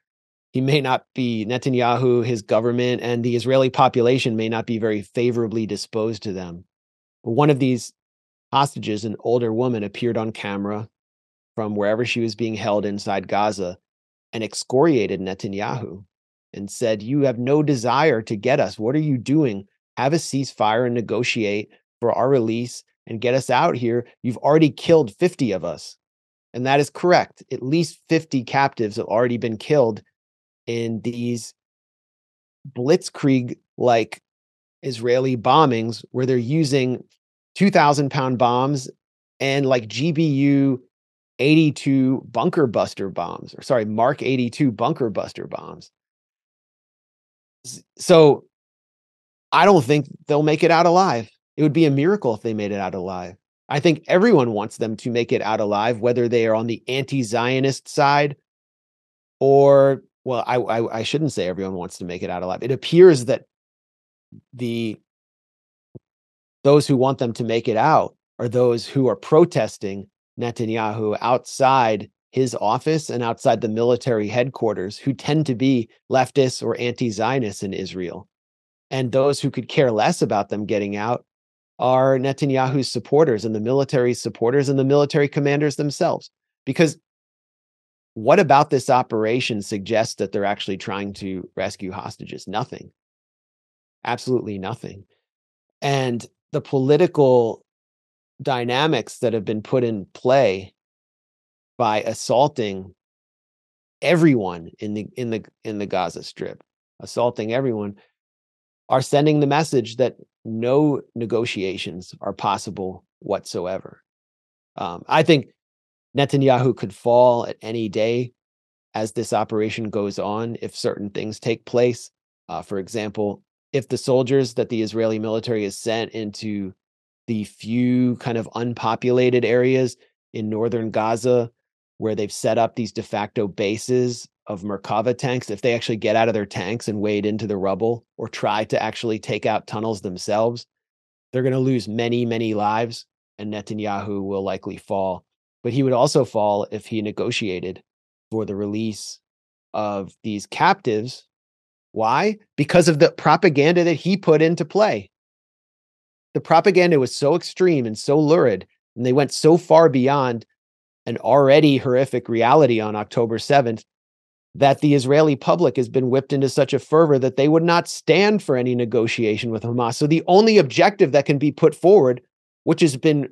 he 0.51 0.61
may 0.61 0.81
not 0.81 1.05
be 1.13 1.45
Netanyahu, 1.45 2.25
his 2.25 2.41
government, 2.41 3.01
and 3.01 3.23
the 3.23 3.35
Israeli 3.35 3.69
population 3.69 4.35
may 4.35 4.49
not 4.49 4.65
be 4.65 4.79
very 4.79 5.01
favorably 5.01 5.65
disposed 5.65 6.23
to 6.23 6.33
them. 6.33 6.65
But 7.23 7.31
one 7.31 7.49
of 7.49 7.59
these 7.59 7.93
hostages, 8.51 9.05
an 9.05 9.15
older 9.19 9.53
woman, 9.53 9.83
appeared 9.83 10.17
on 10.17 10.31
camera 10.31 10.89
from 11.55 11.75
wherever 11.75 12.05
she 12.05 12.21
was 12.21 12.35
being 12.35 12.55
held 12.55 12.85
inside 12.85 13.27
Gaza 13.27 13.77
and 14.31 14.43
excoriated 14.43 15.19
Netanyahu 15.19 16.05
and 16.53 16.71
said, 16.71 17.03
You 17.03 17.21
have 17.21 17.37
no 17.37 17.61
desire 17.61 18.21
to 18.23 18.35
get 18.35 18.59
us. 18.59 18.79
What 18.79 18.95
are 18.95 18.99
you 18.99 19.17
doing? 19.17 19.67
Have 19.97 20.13
a 20.13 20.17
ceasefire 20.17 20.85
and 20.85 20.95
negotiate 20.95 21.69
for 21.99 22.11
our 22.11 22.29
release 22.29 22.83
and 23.09 23.19
get 23.19 23.33
us 23.33 23.49
out 23.49 23.75
here, 23.75 24.05
you've 24.23 24.37
already 24.37 24.69
killed 24.69 25.13
50 25.15 25.51
of 25.51 25.65
us. 25.65 25.97
And 26.53 26.65
that 26.65 26.79
is 26.79 26.89
correct. 26.89 27.43
At 27.51 27.61
least 27.61 27.99
50 28.09 28.43
captives 28.43 28.95
have 28.95 29.05
already 29.07 29.37
been 29.37 29.57
killed 29.57 30.01
in 30.67 31.01
these 31.01 31.53
blitzkrieg 32.73 33.57
like 33.77 34.21
Israeli 34.83 35.35
bombings 35.35 36.05
where 36.11 36.25
they're 36.25 36.37
using 36.37 37.03
2,000 37.55 38.09
pound 38.09 38.37
bombs 38.37 38.89
and 39.39 39.65
like 39.65 39.87
GBU 39.87 40.79
82 41.39 42.27
bunker 42.29 42.67
buster 42.67 43.09
bombs, 43.09 43.55
or 43.55 43.61
sorry, 43.61 43.85
Mark 43.85 44.21
82 44.21 44.71
bunker 44.71 45.09
buster 45.09 45.47
bombs. 45.47 45.89
So 47.97 48.45
I 49.51 49.65
don't 49.65 49.83
think 49.83 50.07
they'll 50.27 50.43
make 50.43 50.63
it 50.63 50.71
out 50.71 50.85
alive. 50.85 51.29
It 51.59 51.63
would 51.63 51.73
be 51.73 51.83
a 51.83 51.91
miracle 51.91 52.33
if 52.33 52.41
they 52.41 52.53
made 52.53 52.71
it 52.71 52.79
out 52.79 52.95
alive. 52.95 53.35
I 53.67 53.81
think 53.81 54.05
everyone 54.07 54.53
wants 54.53 54.77
them 54.77 54.95
to 54.95 55.09
make 55.09 55.33
it 55.33 55.41
out 55.41 55.59
alive, 55.59 55.99
whether 55.99 56.29
they 56.29 56.47
are 56.47 56.55
on 56.55 56.67
the 56.67 56.81
anti-Zionist 56.87 57.85
side 57.85 58.37
or, 59.41 60.01
well, 60.23 60.45
I, 60.47 60.55
I, 60.55 60.99
I 60.99 61.03
shouldn't 61.03 61.33
say 61.33 61.49
everyone 61.49 61.73
wants 61.73 61.97
to 61.97 62.05
make 62.05 62.23
it 62.23 62.29
out 62.29 62.43
alive. 62.43 62.63
It 62.63 62.71
appears 62.71 63.25
that 63.25 63.43
the 64.53 64.97
those 66.63 66.87
who 66.87 66.95
want 66.95 67.17
them 67.17 67.33
to 67.33 67.43
make 67.43 67.67
it 67.67 67.75
out 67.75 68.15
are 68.39 68.47
those 68.47 68.87
who 68.87 69.07
are 69.07 69.17
protesting 69.17 70.07
Netanyahu 70.39 71.17
outside 71.19 72.09
his 72.31 72.55
office 72.55 73.09
and 73.09 73.21
outside 73.21 73.59
the 73.59 73.67
military 73.67 74.29
headquarters, 74.29 74.97
who 74.97 75.11
tend 75.11 75.45
to 75.47 75.55
be 75.55 75.89
leftists 76.09 76.63
or 76.63 76.79
anti-Zionists 76.79 77.63
in 77.63 77.73
Israel. 77.73 78.29
And 78.89 79.11
those 79.11 79.41
who 79.41 79.51
could 79.51 79.67
care 79.67 79.91
less 79.91 80.21
about 80.21 80.47
them 80.47 80.65
getting 80.65 80.95
out 80.95 81.25
are 81.79 82.17
Netanyahu's 82.17 82.91
supporters 82.91 83.45
and 83.45 83.55
the 83.55 83.59
military 83.59 84.13
supporters 84.13 84.69
and 84.69 84.77
the 84.77 84.83
military 84.83 85.27
commanders 85.27 85.77
themselves. 85.77 86.29
Because 86.65 86.97
what 88.13 88.39
about 88.39 88.69
this 88.69 88.89
operation 88.89 89.61
suggests 89.61 90.15
that 90.15 90.31
they're 90.31 90.45
actually 90.45 90.77
trying 90.77 91.13
to 91.13 91.49
rescue 91.55 91.91
hostages? 91.91 92.47
Nothing. 92.47 92.91
Absolutely 94.03 94.57
nothing. 94.57 95.05
And 95.81 96.25
the 96.51 96.61
political 96.61 97.63
dynamics 98.41 99.19
that 99.19 99.33
have 99.33 99.45
been 99.45 99.61
put 99.61 99.83
in 99.83 100.05
play 100.13 100.73
by 101.77 102.01
assaulting 102.01 102.93
everyone 104.01 104.69
in 104.79 104.93
the 104.93 105.07
in 105.17 105.29
the 105.29 105.43
in 105.65 105.77
the 105.77 105.85
Gaza 105.85 106.23
strip 106.23 106.63
assaulting 107.01 107.53
everyone 107.53 107.95
are 108.87 109.01
sending 109.01 109.39
the 109.39 109.47
message 109.47 109.97
that 109.97 110.15
no 110.45 111.01
negotiations 111.15 112.13
are 112.21 112.33
possible 112.33 113.03
whatsoever. 113.19 114.03
Um, 114.75 115.03
I 115.07 115.23
think 115.23 115.49
Netanyahu 116.17 116.75
could 116.75 116.93
fall 116.93 117.45
at 117.45 117.57
any 117.61 117.89
day 117.89 118.33
as 118.93 119.11
this 119.11 119.33
operation 119.33 119.89
goes 119.89 120.17
on 120.17 120.57
if 120.61 120.75
certain 120.75 121.09
things 121.09 121.39
take 121.39 121.65
place. 121.65 122.11
Uh, 122.47 122.61
for 122.61 122.79
example, 122.79 123.43
if 123.71 123.87
the 123.87 123.97
soldiers 123.97 124.55
that 124.55 124.69
the 124.69 124.81
Israeli 124.81 125.19
military 125.19 125.63
has 125.63 125.77
sent 125.77 126.11
into 126.11 126.73
the 127.27 127.43
few 127.43 128.15
kind 128.15 128.37
of 128.37 128.49
unpopulated 128.55 129.45
areas 129.45 129.95
in 130.33 130.49
northern 130.49 130.89
Gaza 130.89 131.51
where 131.99 132.15
they've 132.15 132.31
set 132.31 132.57
up 132.57 132.75
these 132.75 132.91
de 132.91 133.03
facto 133.03 133.47
bases 133.47 134.27
of 134.49 134.63
Merkava 134.63 135.15
tanks, 135.15 135.51
if 135.51 135.61
they 135.61 135.75
actually 135.75 135.97
get 135.97 136.15
out 136.15 136.27
of 136.27 136.33
their 136.33 136.45
tanks 136.45 136.87
and 136.87 136.99
wade 136.99 137.25
into 137.25 137.45
the 137.45 137.55
rubble 137.55 138.03
or 138.17 138.27
try 138.27 138.63
to 138.65 138.81
actually 138.81 139.19
take 139.19 139.45
out 139.45 139.67
tunnels 139.67 140.01
themselves, 140.01 140.65
they're 141.31 141.43
going 141.43 141.53
to 141.53 141.59
lose 141.59 141.87
many, 141.87 142.25
many 142.25 142.55
lives, 142.55 143.05
and 143.37 143.53
Netanyahu 143.53 144.23
will 144.23 144.43
likely 144.43 144.77
fall. 144.77 145.23
But 145.61 145.71
he 145.71 145.83
would 145.83 145.93
also 145.93 146.25
fall 146.25 146.67
if 146.71 146.87
he 146.87 147.01
negotiated 147.03 147.83
for 148.31 148.43
the 148.43 148.55
release 148.55 149.19
of 149.73 150.13
these 150.23 150.47
captives. 150.47 151.27
Why? 151.91 152.37
Because 152.57 152.87
of 152.87 152.97
the 152.97 153.11
propaganda 153.11 153.83
that 153.83 153.93
he 153.93 154.17
put 154.17 154.41
into 154.41 154.65
play. 154.65 155.11
The 156.33 156.41
propaganda 156.41 156.99
was 156.99 157.15
so 157.15 157.35
extreme 157.35 157.85
and 157.85 157.97
so 157.97 158.19
lurid, 158.19 158.65
and 158.95 159.05
they 159.05 159.13
went 159.13 159.31
so 159.31 159.57
far 159.57 159.89
beyond 159.89 160.45
an 161.05 161.17
already 161.17 161.77
horrific 161.77 162.29
reality 162.29 162.79
on 162.79 162.95
October 162.95 163.37
7th 163.37 163.83
that 164.55 164.81
the 164.81 164.93
Israeli 164.93 165.35
public 165.35 165.77
has 165.77 165.89
been 165.89 166.09
whipped 166.09 166.33
into 166.33 166.49
such 166.49 166.73
a 166.73 166.79
fervor 166.79 167.19
that 167.19 167.35
they 167.35 167.47
would 167.47 167.63
not 167.63 167.87
stand 167.87 168.41
for 168.41 168.57
any 168.57 168.75
negotiation 168.75 169.51
with 169.51 169.63
Hamas. 169.63 169.95
So 169.95 170.07
the 170.07 170.23
only 170.27 170.57
objective 170.57 171.11
that 171.11 171.25
can 171.25 171.37
be 171.37 171.51
put 171.51 171.75
forward, 171.75 172.21
which 172.63 172.81
has 172.81 172.97
been 172.97 173.29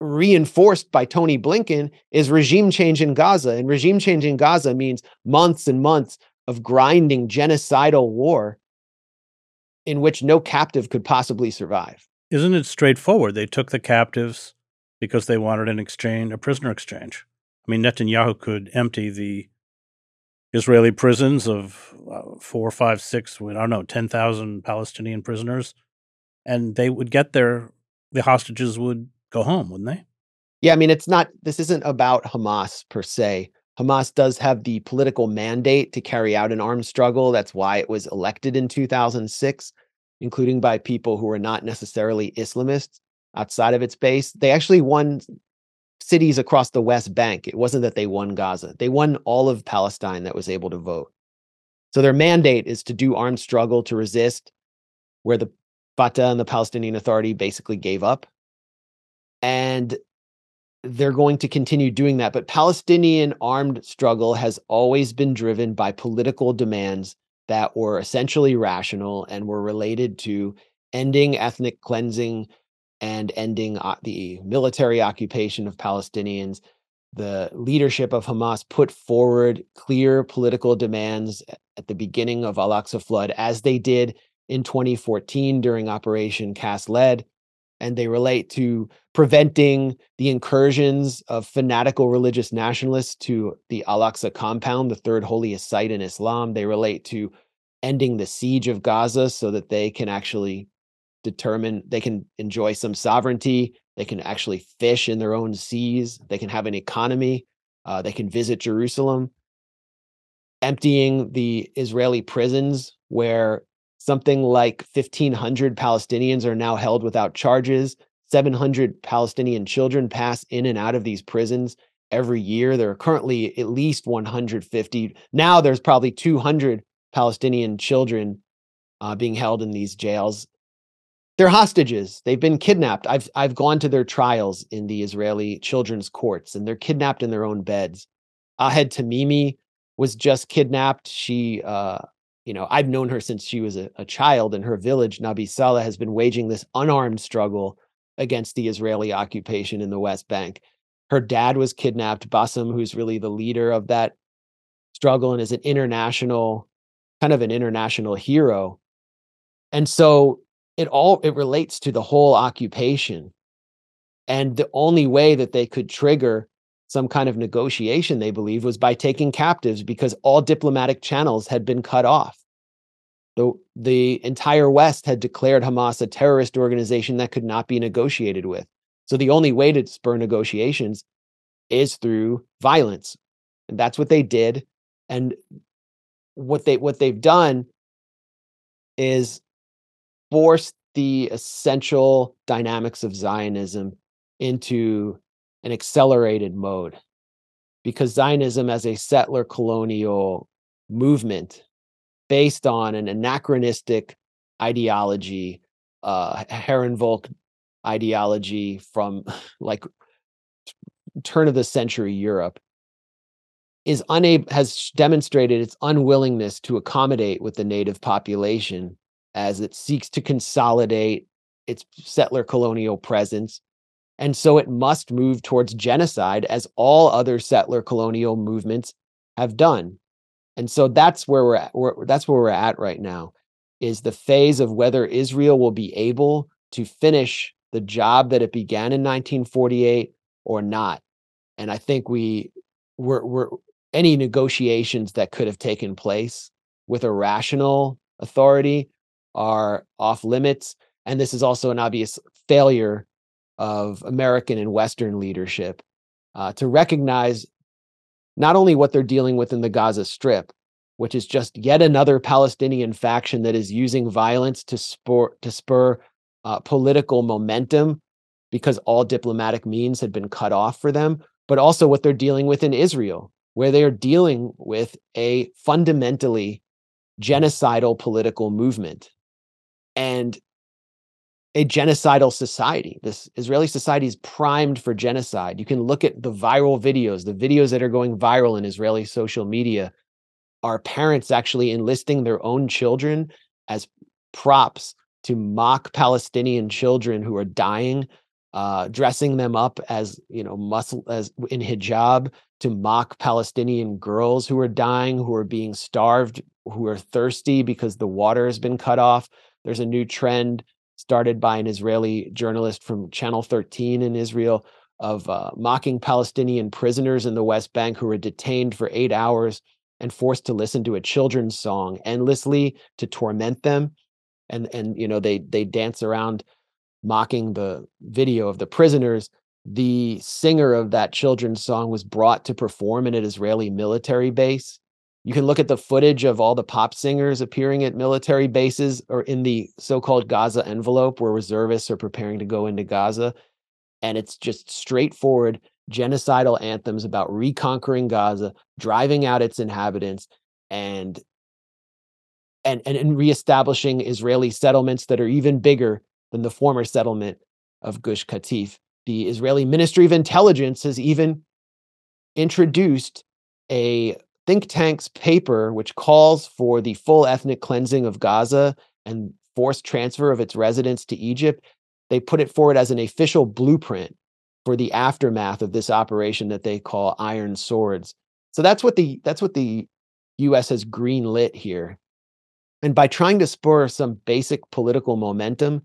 reinforced 0.00 0.92
by 0.92 1.06
Tony 1.06 1.38
Blinken, 1.38 1.90
is 2.10 2.30
regime 2.30 2.70
change 2.70 3.00
in 3.00 3.14
Gaza. 3.14 3.50
And 3.50 3.68
regime 3.68 3.98
change 3.98 4.24
in 4.24 4.36
Gaza 4.36 4.74
means 4.74 5.02
months 5.24 5.66
and 5.66 5.80
months 5.80 6.18
of 6.46 6.62
grinding 6.62 7.28
genocidal 7.28 8.10
war 8.10 8.58
in 9.86 10.00
which 10.00 10.22
no 10.22 10.40
captive 10.40 10.90
could 10.90 11.04
possibly 11.04 11.50
survive. 11.50 12.06
Isn't 12.30 12.54
it 12.54 12.66
straightforward? 12.66 13.34
They 13.34 13.46
took 13.46 13.70
the 13.70 13.78
captives 13.78 14.54
because 15.00 15.26
they 15.26 15.38
wanted 15.38 15.68
an 15.68 15.78
exchange, 15.78 16.32
a 16.32 16.38
prisoner 16.38 16.70
exchange. 16.70 17.26
I 17.66 17.70
mean, 17.70 17.82
Netanyahu 17.82 18.38
could 18.38 18.70
empty 18.74 19.08
the 19.08 19.48
Israeli 20.54 20.92
prisons 20.92 21.48
of 21.48 21.94
uh, 22.10 22.38
four, 22.40 22.70
five, 22.70 23.02
six, 23.02 23.38
I 23.40 23.52
don't 23.52 23.70
know, 23.70 23.82
10,000 23.82 24.62
Palestinian 24.62 25.20
prisoners. 25.20 25.74
And 26.46 26.76
they 26.76 26.90
would 26.90 27.10
get 27.10 27.32
their, 27.32 27.70
the 28.12 28.22
hostages 28.22 28.78
would 28.78 29.08
go 29.30 29.42
home, 29.42 29.70
wouldn't 29.70 29.88
they? 29.88 30.04
Yeah, 30.60 30.72
I 30.72 30.76
mean, 30.76 30.90
it's 30.90 31.08
not, 31.08 31.28
this 31.42 31.58
isn't 31.58 31.82
about 31.82 32.22
Hamas 32.22 32.84
per 32.88 33.02
se. 33.02 33.50
Hamas 33.78 34.14
does 34.14 34.38
have 34.38 34.62
the 34.62 34.78
political 34.80 35.26
mandate 35.26 35.92
to 35.92 36.00
carry 36.00 36.36
out 36.36 36.52
an 36.52 36.60
armed 36.60 36.86
struggle. 36.86 37.32
That's 37.32 37.52
why 37.52 37.78
it 37.78 37.90
was 37.90 38.06
elected 38.06 38.56
in 38.56 38.68
2006, 38.68 39.72
including 40.20 40.60
by 40.60 40.78
people 40.78 41.18
who 41.18 41.28
are 41.30 41.38
not 41.38 41.64
necessarily 41.64 42.30
Islamists 42.36 43.00
outside 43.34 43.74
of 43.74 43.82
its 43.82 43.96
base. 43.96 44.30
They 44.32 44.52
actually 44.52 44.82
won 44.82 45.20
cities 46.04 46.36
across 46.36 46.70
the 46.70 46.82
West 46.82 47.14
Bank. 47.14 47.48
It 47.48 47.54
wasn't 47.54 47.82
that 47.82 47.94
they 47.94 48.06
won 48.06 48.34
Gaza, 48.34 48.74
they 48.78 48.88
won 48.88 49.16
all 49.24 49.48
of 49.48 49.64
Palestine 49.64 50.24
that 50.24 50.34
was 50.34 50.48
able 50.48 50.70
to 50.70 50.76
vote. 50.76 51.10
So 51.94 52.02
their 52.02 52.12
mandate 52.12 52.66
is 52.66 52.82
to 52.84 52.92
do 52.92 53.14
armed 53.14 53.40
struggle 53.40 53.82
to 53.84 53.96
resist, 53.96 54.52
where 55.22 55.38
the 55.38 55.50
Fatah 55.96 56.26
and 56.26 56.40
the 56.40 56.44
Palestinian 56.44 56.96
Authority 56.96 57.32
basically 57.32 57.76
gave 57.76 58.02
up. 58.02 58.26
And 59.40 59.96
they're 60.82 61.12
going 61.12 61.38
to 61.38 61.48
continue 61.48 61.90
doing 61.90 62.18
that. 62.18 62.34
But 62.34 62.48
Palestinian 62.48 63.32
armed 63.40 63.82
struggle 63.84 64.34
has 64.34 64.58
always 64.68 65.14
been 65.14 65.32
driven 65.32 65.72
by 65.72 65.92
political 65.92 66.52
demands 66.52 67.16
that 67.48 67.74
were 67.74 67.98
essentially 67.98 68.56
rational 68.56 69.24
and 69.30 69.46
were 69.46 69.62
related 69.62 70.18
to 70.18 70.54
ending 70.92 71.38
ethnic 71.38 71.80
cleansing 71.80 72.48
and 73.00 73.32
ending 73.36 73.78
uh, 73.78 73.96
the 74.02 74.40
military 74.44 75.02
occupation 75.02 75.66
of 75.66 75.76
Palestinians. 75.76 76.60
The 77.12 77.50
leadership 77.52 78.12
of 78.12 78.26
Hamas 78.26 78.68
put 78.68 78.90
forward 78.90 79.64
clear 79.74 80.24
political 80.24 80.74
demands 80.74 81.42
at 81.76 81.86
the 81.86 81.94
beginning 81.94 82.44
of 82.44 82.58
Al 82.58 82.70
Aqsa 82.70 83.02
flood, 83.02 83.32
as 83.36 83.62
they 83.62 83.78
did 83.78 84.16
in 84.48 84.62
2014 84.62 85.60
during 85.60 85.88
Operation 85.88 86.54
Cast 86.54 86.88
Lead. 86.88 87.24
And 87.80 87.96
they 87.96 88.08
relate 88.08 88.50
to 88.50 88.88
preventing 89.12 89.96
the 90.16 90.30
incursions 90.30 91.22
of 91.28 91.46
fanatical 91.46 92.08
religious 92.08 92.52
nationalists 92.52 93.16
to 93.16 93.56
the 93.68 93.84
Al 93.86 94.00
Aqsa 94.00 94.32
compound, 94.32 94.90
the 94.90 94.96
third 94.96 95.24
holiest 95.24 95.68
site 95.68 95.90
in 95.90 96.00
Islam. 96.00 96.54
They 96.54 96.66
relate 96.66 97.04
to 97.06 97.32
ending 97.82 98.16
the 98.16 98.26
siege 98.26 98.68
of 98.68 98.82
Gaza 98.82 99.28
so 99.28 99.50
that 99.50 99.68
they 99.68 99.90
can 99.90 100.08
actually 100.08 100.68
determine, 101.24 101.82
they 101.88 102.00
can 102.00 102.26
enjoy 102.38 102.74
some 102.74 102.94
sovereignty. 102.94 103.74
They 103.96 104.04
can 104.04 104.20
actually 104.20 104.66
fish 104.78 105.08
in 105.08 105.18
their 105.18 105.34
own 105.34 105.54
seas. 105.54 106.20
They 106.28 106.38
can 106.38 106.48
have 106.48 106.66
an 106.66 106.74
economy. 106.74 107.46
Uh, 107.84 108.02
they 108.02 108.12
can 108.12 108.28
visit 108.28 108.60
Jerusalem. 108.60 109.30
Emptying 110.62 111.32
the 111.32 111.70
Israeli 111.76 112.22
prisons 112.22 112.96
where 113.08 113.62
something 113.98 114.42
like 114.42 114.84
1,500 114.92 115.76
Palestinians 115.76 116.44
are 116.44 116.54
now 116.54 116.76
held 116.76 117.02
without 117.02 117.34
charges. 117.34 117.96
700 118.30 119.02
Palestinian 119.02 119.66
children 119.66 120.08
pass 120.08 120.44
in 120.50 120.66
and 120.66 120.78
out 120.78 120.94
of 120.94 121.04
these 121.04 121.22
prisons 121.22 121.76
every 122.10 122.40
year. 122.40 122.76
There 122.76 122.90
are 122.90 122.96
currently 122.96 123.56
at 123.58 123.68
least 123.68 124.06
150. 124.06 125.16
Now 125.32 125.60
there's 125.60 125.80
probably 125.80 126.10
200 126.10 126.82
Palestinian 127.12 127.78
children 127.78 128.42
uh, 129.00 129.14
being 129.14 129.34
held 129.34 129.62
in 129.62 129.70
these 129.70 129.94
jails. 129.94 130.46
They're 131.36 131.48
hostages. 131.48 132.22
They've 132.24 132.38
been 132.38 132.58
kidnapped. 132.58 133.06
I've 133.08 133.28
I've 133.34 133.54
gone 133.54 133.80
to 133.80 133.88
their 133.88 134.04
trials 134.04 134.64
in 134.70 134.86
the 134.86 135.02
Israeli 135.02 135.58
children's 135.58 136.08
courts, 136.08 136.54
and 136.54 136.66
they're 136.66 136.76
kidnapped 136.76 137.22
in 137.22 137.30
their 137.30 137.44
own 137.44 137.62
beds. 137.62 138.06
Ahed 138.60 138.90
Tamimi 138.90 139.56
was 139.96 140.14
just 140.14 140.48
kidnapped. 140.48 141.08
She, 141.08 141.60
uh, 141.64 141.98
you 142.44 142.54
know, 142.54 142.68
I've 142.70 142.88
known 142.88 143.08
her 143.08 143.20
since 143.20 143.42
she 143.44 143.60
was 143.60 143.76
a, 143.76 143.90
a 143.96 144.04
child, 144.04 144.54
and 144.54 144.64
her 144.64 144.76
village, 144.76 145.18
Nabi 145.18 145.48
Saleh, 145.48 145.82
has 145.82 145.96
been 145.96 146.12
waging 146.12 146.48
this 146.48 146.64
unarmed 146.74 147.20
struggle 147.20 147.78
against 148.16 148.54
the 148.54 148.68
Israeli 148.68 149.12
occupation 149.12 149.80
in 149.80 149.90
the 149.90 149.98
West 149.98 150.28
Bank. 150.28 150.60
Her 151.10 151.20
dad 151.20 151.56
was 151.56 151.72
kidnapped, 151.72 152.30
Bassem, 152.30 152.72
who's 152.72 152.94
really 152.94 153.18
the 153.18 153.30
leader 153.30 153.72
of 153.72 153.88
that 153.88 154.16
struggle 154.92 155.32
and 155.32 155.40
is 155.40 155.52
an 155.52 155.60
international, 155.64 156.68
kind 157.20 157.32
of 157.32 157.42
an 157.42 157.50
international 157.50 158.14
hero. 158.14 158.78
And 159.72 159.88
so 159.88 160.40
it 160.76 160.88
all 160.88 161.20
it 161.20 161.34
relates 161.34 161.78
to 161.80 161.92
the 161.92 162.02
whole 162.02 162.34
occupation. 162.34 163.32
And 164.26 164.56
the 164.56 164.70
only 164.72 165.06
way 165.06 165.34
that 165.34 165.52
they 165.52 165.66
could 165.66 165.88
trigger 165.88 166.48
some 166.88 167.08
kind 167.08 167.28
of 167.28 167.36
negotiation, 167.36 168.18
they 168.18 168.30
believe, 168.30 168.64
was 168.64 168.78
by 168.78 168.94
taking 168.94 169.32
captives 169.32 169.82
because 169.82 170.14
all 170.22 170.40
diplomatic 170.40 171.02
channels 171.02 171.46
had 171.46 171.64
been 171.64 171.82
cut 171.82 172.04
off 172.04 172.44
the 173.36 173.52
the 173.76 174.24
entire 174.24 174.70
West 174.70 175.06
had 175.06 175.20
declared 175.20 175.62
Hamas 175.62 176.00
a 176.00 176.06
terrorist 176.06 176.56
organization 176.56 177.16
that 177.16 177.32
could 177.32 177.44
not 177.44 177.66
be 177.66 177.80
negotiated 177.80 178.46
with. 178.46 178.66
So 179.06 179.16
the 179.16 179.30
only 179.30 179.52
way 179.52 179.72
to 179.72 179.86
spur 179.86 180.16
negotiations 180.16 181.04
is 181.68 181.96
through 181.96 182.44
violence. 182.60 183.16
And 183.68 183.78
that's 183.78 183.98
what 183.98 184.08
they 184.08 184.22
did. 184.22 184.66
And 185.08 185.34
what 186.34 186.64
they 186.64 186.76
what 186.76 186.98
they've 186.98 187.20
done 187.20 187.66
is 188.96 189.40
force 190.34 190.72
the 190.96 191.28
essential 191.30 192.34
dynamics 192.48 193.04
of 193.04 193.14
Zionism 193.14 193.92
into 194.40 195.16
an 195.62 195.70
accelerated 195.70 196.56
mode. 196.56 196.96
Because 197.84 198.14
Zionism 198.14 198.68
as 198.68 198.84
a 198.84 198.96
settler 198.96 199.44
colonial 199.44 200.48
movement 200.90 201.62
based 202.28 202.66
on 202.66 202.96
an 202.96 203.06
anachronistic 203.06 204.16
ideology, 204.60 205.60
uh, 206.02 206.42
Herrenvolk 206.46 207.32
ideology 207.86 208.78
from 208.92 209.22
like 209.60 209.84
turn 211.22 211.46
of 211.46 211.54
the 211.54 211.62
century 211.62 212.12
Europe 212.12 212.58
is 213.84 214.02
unable 214.08 214.52
has 214.52 214.90
demonstrated 214.96 215.60
its 215.60 215.76
unwillingness 215.80 216.58
to 216.58 216.76
accommodate 216.76 217.40
with 217.40 217.54
the 217.54 217.62
native 217.62 218.00
population 218.00 218.96
as 219.34 219.60
it 219.60 219.74
seeks 219.74 220.08
to 220.10 220.20
consolidate 220.20 221.26
its 221.66 221.84
settler 221.92 222.44
colonial 222.44 222.96
presence 222.96 223.60
and 224.18 224.36
so 224.36 224.58
it 224.58 224.68
must 224.68 225.10
move 225.10 225.42
towards 225.42 225.74
genocide 225.74 226.44
as 226.44 226.68
all 226.76 227.08
other 227.08 227.38
settler 227.38 227.82
colonial 227.82 228.36
movements 228.36 228.94
have 229.36 229.56
done 229.56 229.98
and 230.56 230.70
so 230.70 230.88
that's 230.88 231.26
where 231.26 231.44
we're 231.44 231.56
at. 231.56 231.74
We're, 231.74 232.04
that's 232.06 232.28
where 232.28 232.40
we're 232.40 232.48
at 232.48 232.78
right 232.78 233.00
now 233.00 233.32
is 233.80 234.00
the 234.00 234.12
phase 234.12 234.60
of 234.60 234.72
whether 234.72 235.04
Israel 235.04 235.58
will 235.58 235.72
be 235.72 235.94
able 235.96 236.48
to 236.72 236.84
finish 236.84 237.52
the 237.72 237.80
job 237.80 238.30
that 238.30 238.42
it 238.42 238.52
began 238.52 238.92
in 238.92 239.02
1948 239.02 240.12
or 240.44 240.62
not. 240.62 241.02
And 241.58 241.70
I 241.70 241.78
think 241.78 242.08
we 242.08 242.52
were 242.96 243.24
we're 243.26 243.48
any 243.92 244.16
negotiations 244.16 245.12
that 245.12 245.32
could 245.32 245.46
have 245.46 245.58
taken 245.58 245.96
place 245.96 246.50
with 246.86 247.04
a 247.04 247.10
rational 247.10 247.98
authority 248.20 248.88
are 249.34 249.84
off 249.98 250.24
limits. 250.24 250.76
And 251.06 251.20
this 251.20 251.34
is 251.34 251.42
also 251.42 251.70
an 251.70 251.78
obvious 251.78 252.18
failure 252.48 253.06
of 253.58 254.02
American 254.02 254.58
and 254.58 254.72
Western 254.72 255.20
leadership 255.20 255.82
uh, 256.34 256.52
to 256.54 256.66
recognize 256.66 257.46
not 258.36 258.56
only 258.56 258.74
what 258.74 258.92
they're 258.92 259.02
dealing 259.02 259.36
with 259.36 259.52
in 259.52 259.60
the 259.60 259.68
Gaza 259.68 260.04
Strip, 260.04 260.52
which 260.96 261.14
is 261.14 261.26
just 261.26 261.56
yet 261.56 261.82
another 261.82 262.18
Palestinian 262.18 262.92
faction 262.92 263.42
that 263.42 263.54
is 263.54 263.72
using 263.72 264.10
violence 264.10 264.64
to 264.64 264.78
spur 264.78 265.30
to 265.42 265.50
spur 265.50 265.98
uh, 266.44 266.60
political 266.60 267.22
momentum 267.22 268.00
because 268.50 268.78
all 268.78 269.04
diplomatic 269.04 269.66
means 269.66 270.00
had 270.00 270.12
been 270.12 270.28
cut 270.28 270.52
off 270.52 270.80
for 270.80 270.92
them, 270.92 271.22
but 271.48 271.58
also 271.58 271.88
what 271.88 272.02
they're 272.02 272.12
dealing 272.12 272.46
with 272.46 272.62
in 272.62 272.72
Israel, 272.72 273.32
where 273.54 273.72
they 273.72 273.82
are 273.82 273.90
dealing 273.90 274.52
with 274.58 274.96
a 275.16 275.50
fundamentally 275.56 276.62
genocidal 277.20 277.98
political 277.98 278.50
movement 278.50 279.10
and 279.96 280.38
a 281.54 281.64
genocidal 281.64 282.32
society. 282.32 282.98
This 283.02 283.28
Israeli 283.36 283.68
society 283.68 284.06
is 284.06 284.16
primed 284.16 284.80
for 284.80 284.92
genocide. 284.92 285.60
You 285.60 285.64
can 285.64 285.82
look 285.82 286.02
at 286.02 286.20
the 286.20 286.32
viral 286.32 286.80
videos, 286.80 287.24
the 287.24 287.34
videos 287.34 287.70
that 287.70 287.82
are 287.82 287.88
going 287.88 288.18
viral 288.18 288.58
in 288.58 288.64
Israeli 288.64 289.04
social 289.04 289.44
media 289.44 289.92
are 290.64 290.78
parents 290.80 291.30
actually 291.30 291.70
enlisting 291.70 292.24
their 292.24 292.44
own 292.44 292.66
children 292.66 293.30
as 293.68 293.86
props 294.32 294.94
to 295.22 295.36
mock 295.36 295.92
Palestinian 295.92 296.68
children 296.68 297.22
who 297.22 297.36
are 297.36 297.44
dying, 297.44 298.08
uh, 298.52 298.88
dressing 298.88 299.36
them 299.36 299.54
up 299.54 299.78
as 299.88 300.18
you 300.28 300.42
know 300.42 300.56
muscle 300.56 301.04
as 301.08 301.32
in 301.50 301.60
hijab 301.60 302.32
to 302.60 302.70
mock 302.70 303.18
Palestinian 303.18 303.98
girls 303.98 304.46
who 304.46 304.58
are 304.58 304.68
dying, 304.68 305.18
who 305.18 305.34
are 305.34 305.44
being 305.44 305.74
starved, 305.74 306.42
who 306.64 306.86
are 306.86 306.96
thirsty 306.96 307.62
because 307.62 307.96
the 307.96 308.06
water 308.06 308.46
has 308.46 308.58
been 308.58 308.78
cut 308.78 308.98
off. 308.98 309.28
There's 309.64 309.80
a 309.80 309.86
new 309.86 310.04
trend 310.04 310.62
started 310.96 311.40
by 311.40 311.56
an 311.56 311.66
Israeli 311.66 312.30
journalist 312.32 312.82
from 312.82 313.10
Channel 313.10 313.42
13 313.42 314.02
in 314.02 314.14
Israel 314.14 314.64
of 315.00 315.28
uh, 315.28 315.50
mocking 315.56 315.98
Palestinian 315.98 316.70
prisoners 316.70 317.26
in 317.26 317.34
the 317.34 317.44
West 317.44 317.72
Bank 317.72 317.98
who 317.98 318.06
were 318.06 318.18
detained 318.18 318.74
for 318.74 318.88
eight 318.92 319.12
hours 319.12 319.60
and 320.00 320.12
forced 320.12 320.46
to 320.46 320.52
listen 320.52 320.84
to 320.84 320.94
a 320.94 321.00
children's 321.00 321.58
song 321.58 321.98
endlessly 322.04 322.76
to 322.98 323.06
torment 323.06 323.62
them. 323.62 323.92
And 324.50 324.72
and 324.74 324.96
you 324.98 325.08
know 325.08 325.20
they 325.20 325.38
they 325.38 325.64
dance 325.64 326.02
around 326.02 326.44
mocking 327.02 327.54
the 327.54 327.86
video 328.02 328.48
of 328.48 328.58
the 328.58 328.66
prisoners. 328.66 329.30
The 329.64 330.18
singer 330.20 330.74
of 330.74 330.90
that 330.90 331.12
children's 331.12 331.64
song 331.64 331.90
was 331.90 332.04
brought 332.04 332.44
to 332.44 332.54
perform 332.54 333.06
in 333.06 333.14
an 333.14 333.24
Israeli 333.24 333.70
military 333.70 334.30
base 334.30 334.78
you 335.24 335.32
can 335.32 335.46
look 335.46 335.58
at 335.58 335.68
the 335.68 335.78
footage 335.78 336.24
of 336.24 336.38
all 336.38 336.54
the 336.54 336.62
pop 336.62 336.94
singers 336.94 337.40
appearing 337.40 337.82
at 337.82 337.94
military 337.94 338.46
bases 338.46 339.02
or 339.08 339.22
in 339.22 339.42
the 339.42 339.70
so-called 339.78 340.28
Gaza 340.28 340.66
envelope 340.66 341.18
where 341.18 341.32
reservists 341.32 341.90
are 341.90 341.96
preparing 341.96 342.38
to 342.38 342.44
go 342.44 342.66
into 342.66 342.84
Gaza. 342.84 343.34
And 344.02 344.18
it's 344.18 344.36
just 344.36 344.70
straightforward 344.70 345.60
genocidal 345.90 346.60
anthems 346.60 347.04
about 347.04 347.32
reconquering 347.32 348.08
Gaza, 348.08 348.52
driving 348.78 349.24
out 349.24 349.42
its 349.42 349.58
inhabitants, 349.58 350.28
and 350.70 351.18
and 352.64 352.82
and, 352.84 352.96
and 352.96 353.16
reestablishing 353.16 354.02
Israeli 354.02 354.50
settlements 354.50 355.06
that 355.06 355.20
are 355.20 355.28
even 355.28 355.58
bigger 355.60 356.02
than 356.32 356.42
the 356.42 356.50
former 356.50 356.84
settlement 356.84 357.38
of 357.82 358.02
Gush 358.02 358.26
Katif. 358.26 358.78
the 359.06 359.28
Israeli 359.28 359.64
Ministry 359.64 360.04
of 360.04 360.12
Intelligence 360.12 360.82
has 360.82 360.98
even 360.98 361.44
introduced 362.36 363.24
a 363.70 364.16
think 364.46 364.66
tank's 364.68 365.08
paper 365.08 365.72
which 365.72 365.94
calls 365.94 366.46
for 366.46 366.80
the 366.80 366.94
full 366.94 367.26
ethnic 367.26 367.60
cleansing 367.60 368.06
of 368.06 368.20
Gaza 368.20 368.76
and 369.06 369.32
forced 369.56 369.84
transfer 369.84 370.30
of 370.30 370.40
its 370.40 370.56
residents 370.56 371.04
to 371.06 371.16
Egypt. 371.16 371.64
They 372.10 372.20
put 372.20 372.40
it 372.40 372.52
forward 372.52 372.76
as 372.76 372.90
an 372.90 372.98
official 372.98 373.46
blueprint 373.46 374.16
for 374.64 374.76
the 374.76 374.92
aftermath 374.92 375.62
of 375.62 375.72
this 375.72 375.90
operation 375.90 376.48
that 376.48 376.62
they 376.62 376.78
call 376.78 377.16
Iron 377.18 377.56
Swords. 377.56 378.14
So 378.52 378.62
that's 378.62 378.84
what 378.84 378.96
the 378.96 379.20
that's 379.24 379.42
what 379.42 379.54
the 379.54 379.88
US 380.38 380.68
has 380.68 380.84
green 380.84 381.24
lit 381.24 381.54
here. 381.54 381.98
And 382.82 382.94
by 382.94 383.06
trying 383.06 383.38
to 383.38 383.46
spur 383.46 383.88
some 383.88 384.20
basic 384.26 384.70
political 384.70 385.16
momentum 385.16 385.82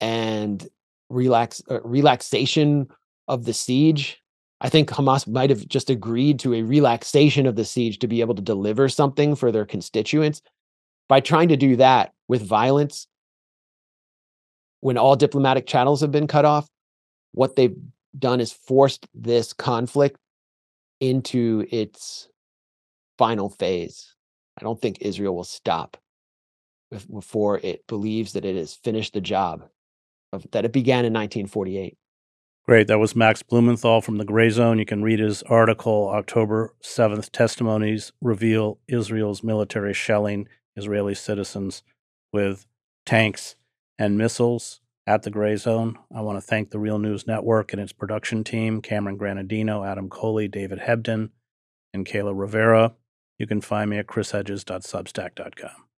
and 0.00 0.66
relax 1.10 1.62
uh, 1.70 1.80
relaxation 1.82 2.88
of 3.28 3.44
the 3.44 3.52
siege, 3.52 4.21
I 4.64 4.68
think 4.68 4.90
Hamas 4.90 5.26
might 5.26 5.50
have 5.50 5.66
just 5.66 5.90
agreed 5.90 6.38
to 6.40 6.54
a 6.54 6.62
relaxation 6.62 7.46
of 7.46 7.56
the 7.56 7.64
siege 7.64 7.98
to 7.98 8.06
be 8.06 8.20
able 8.20 8.36
to 8.36 8.42
deliver 8.42 8.88
something 8.88 9.34
for 9.34 9.50
their 9.50 9.66
constituents. 9.66 10.40
By 11.08 11.18
trying 11.18 11.48
to 11.48 11.56
do 11.56 11.74
that 11.76 12.12
with 12.28 12.46
violence, 12.46 13.08
when 14.80 14.96
all 14.96 15.16
diplomatic 15.16 15.66
channels 15.66 16.00
have 16.00 16.12
been 16.12 16.28
cut 16.28 16.44
off, 16.44 16.68
what 17.32 17.56
they've 17.56 17.76
done 18.16 18.40
is 18.40 18.52
forced 18.52 19.04
this 19.14 19.52
conflict 19.52 20.16
into 21.00 21.66
its 21.72 22.28
final 23.18 23.50
phase. 23.50 24.14
I 24.56 24.62
don't 24.62 24.80
think 24.80 24.98
Israel 25.00 25.34
will 25.34 25.44
stop 25.44 25.96
before 27.12 27.58
it 27.58 27.84
believes 27.88 28.34
that 28.34 28.44
it 28.44 28.54
has 28.54 28.74
finished 28.74 29.12
the 29.12 29.20
job 29.20 29.64
of, 30.32 30.46
that 30.52 30.64
it 30.64 30.72
began 30.72 31.04
in 31.04 31.12
1948. 31.12 31.98
Great. 32.64 32.86
That 32.86 33.00
was 33.00 33.16
Max 33.16 33.42
Blumenthal 33.42 34.00
from 34.00 34.18
the 34.18 34.24
Gray 34.24 34.48
Zone. 34.48 34.78
You 34.78 34.84
can 34.84 35.02
read 35.02 35.18
his 35.18 35.42
article, 35.44 36.08
October 36.10 36.72
7th 36.80 37.30
Testimonies 37.30 38.12
Reveal 38.20 38.78
Israel's 38.86 39.42
Military 39.42 39.92
Shelling 39.92 40.46
Israeli 40.76 41.14
Citizens 41.14 41.82
with 42.32 42.66
Tanks 43.04 43.56
and 43.98 44.16
Missiles 44.16 44.80
at 45.08 45.22
the 45.22 45.30
Gray 45.30 45.56
Zone. 45.56 45.98
I 46.14 46.20
want 46.20 46.36
to 46.36 46.46
thank 46.46 46.70
the 46.70 46.78
Real 46.78 47.00
News 47.00 47.26
Network 47.26 47.72
and 47.72 47.82
its 47.82 47.92
production 47.92 48.44
team 48.44 48.80
Cameron 48.80 49.18
Granadino, 49.18 49.84
Adam 49.84 50.08
Coley, 50.08 50.46
David 50.46 50.80
Hebden, 50.80 51.30
and 51.92 52.06
Kayla 52.06 52.32
Rivera. 52.32 52.94
You 53.38 53.48
can 53.48 53.60
find 53.60 53.90
me 53.90 53.98
at 53.98 54.06
chrishedges.substack.com. 54.06 55.91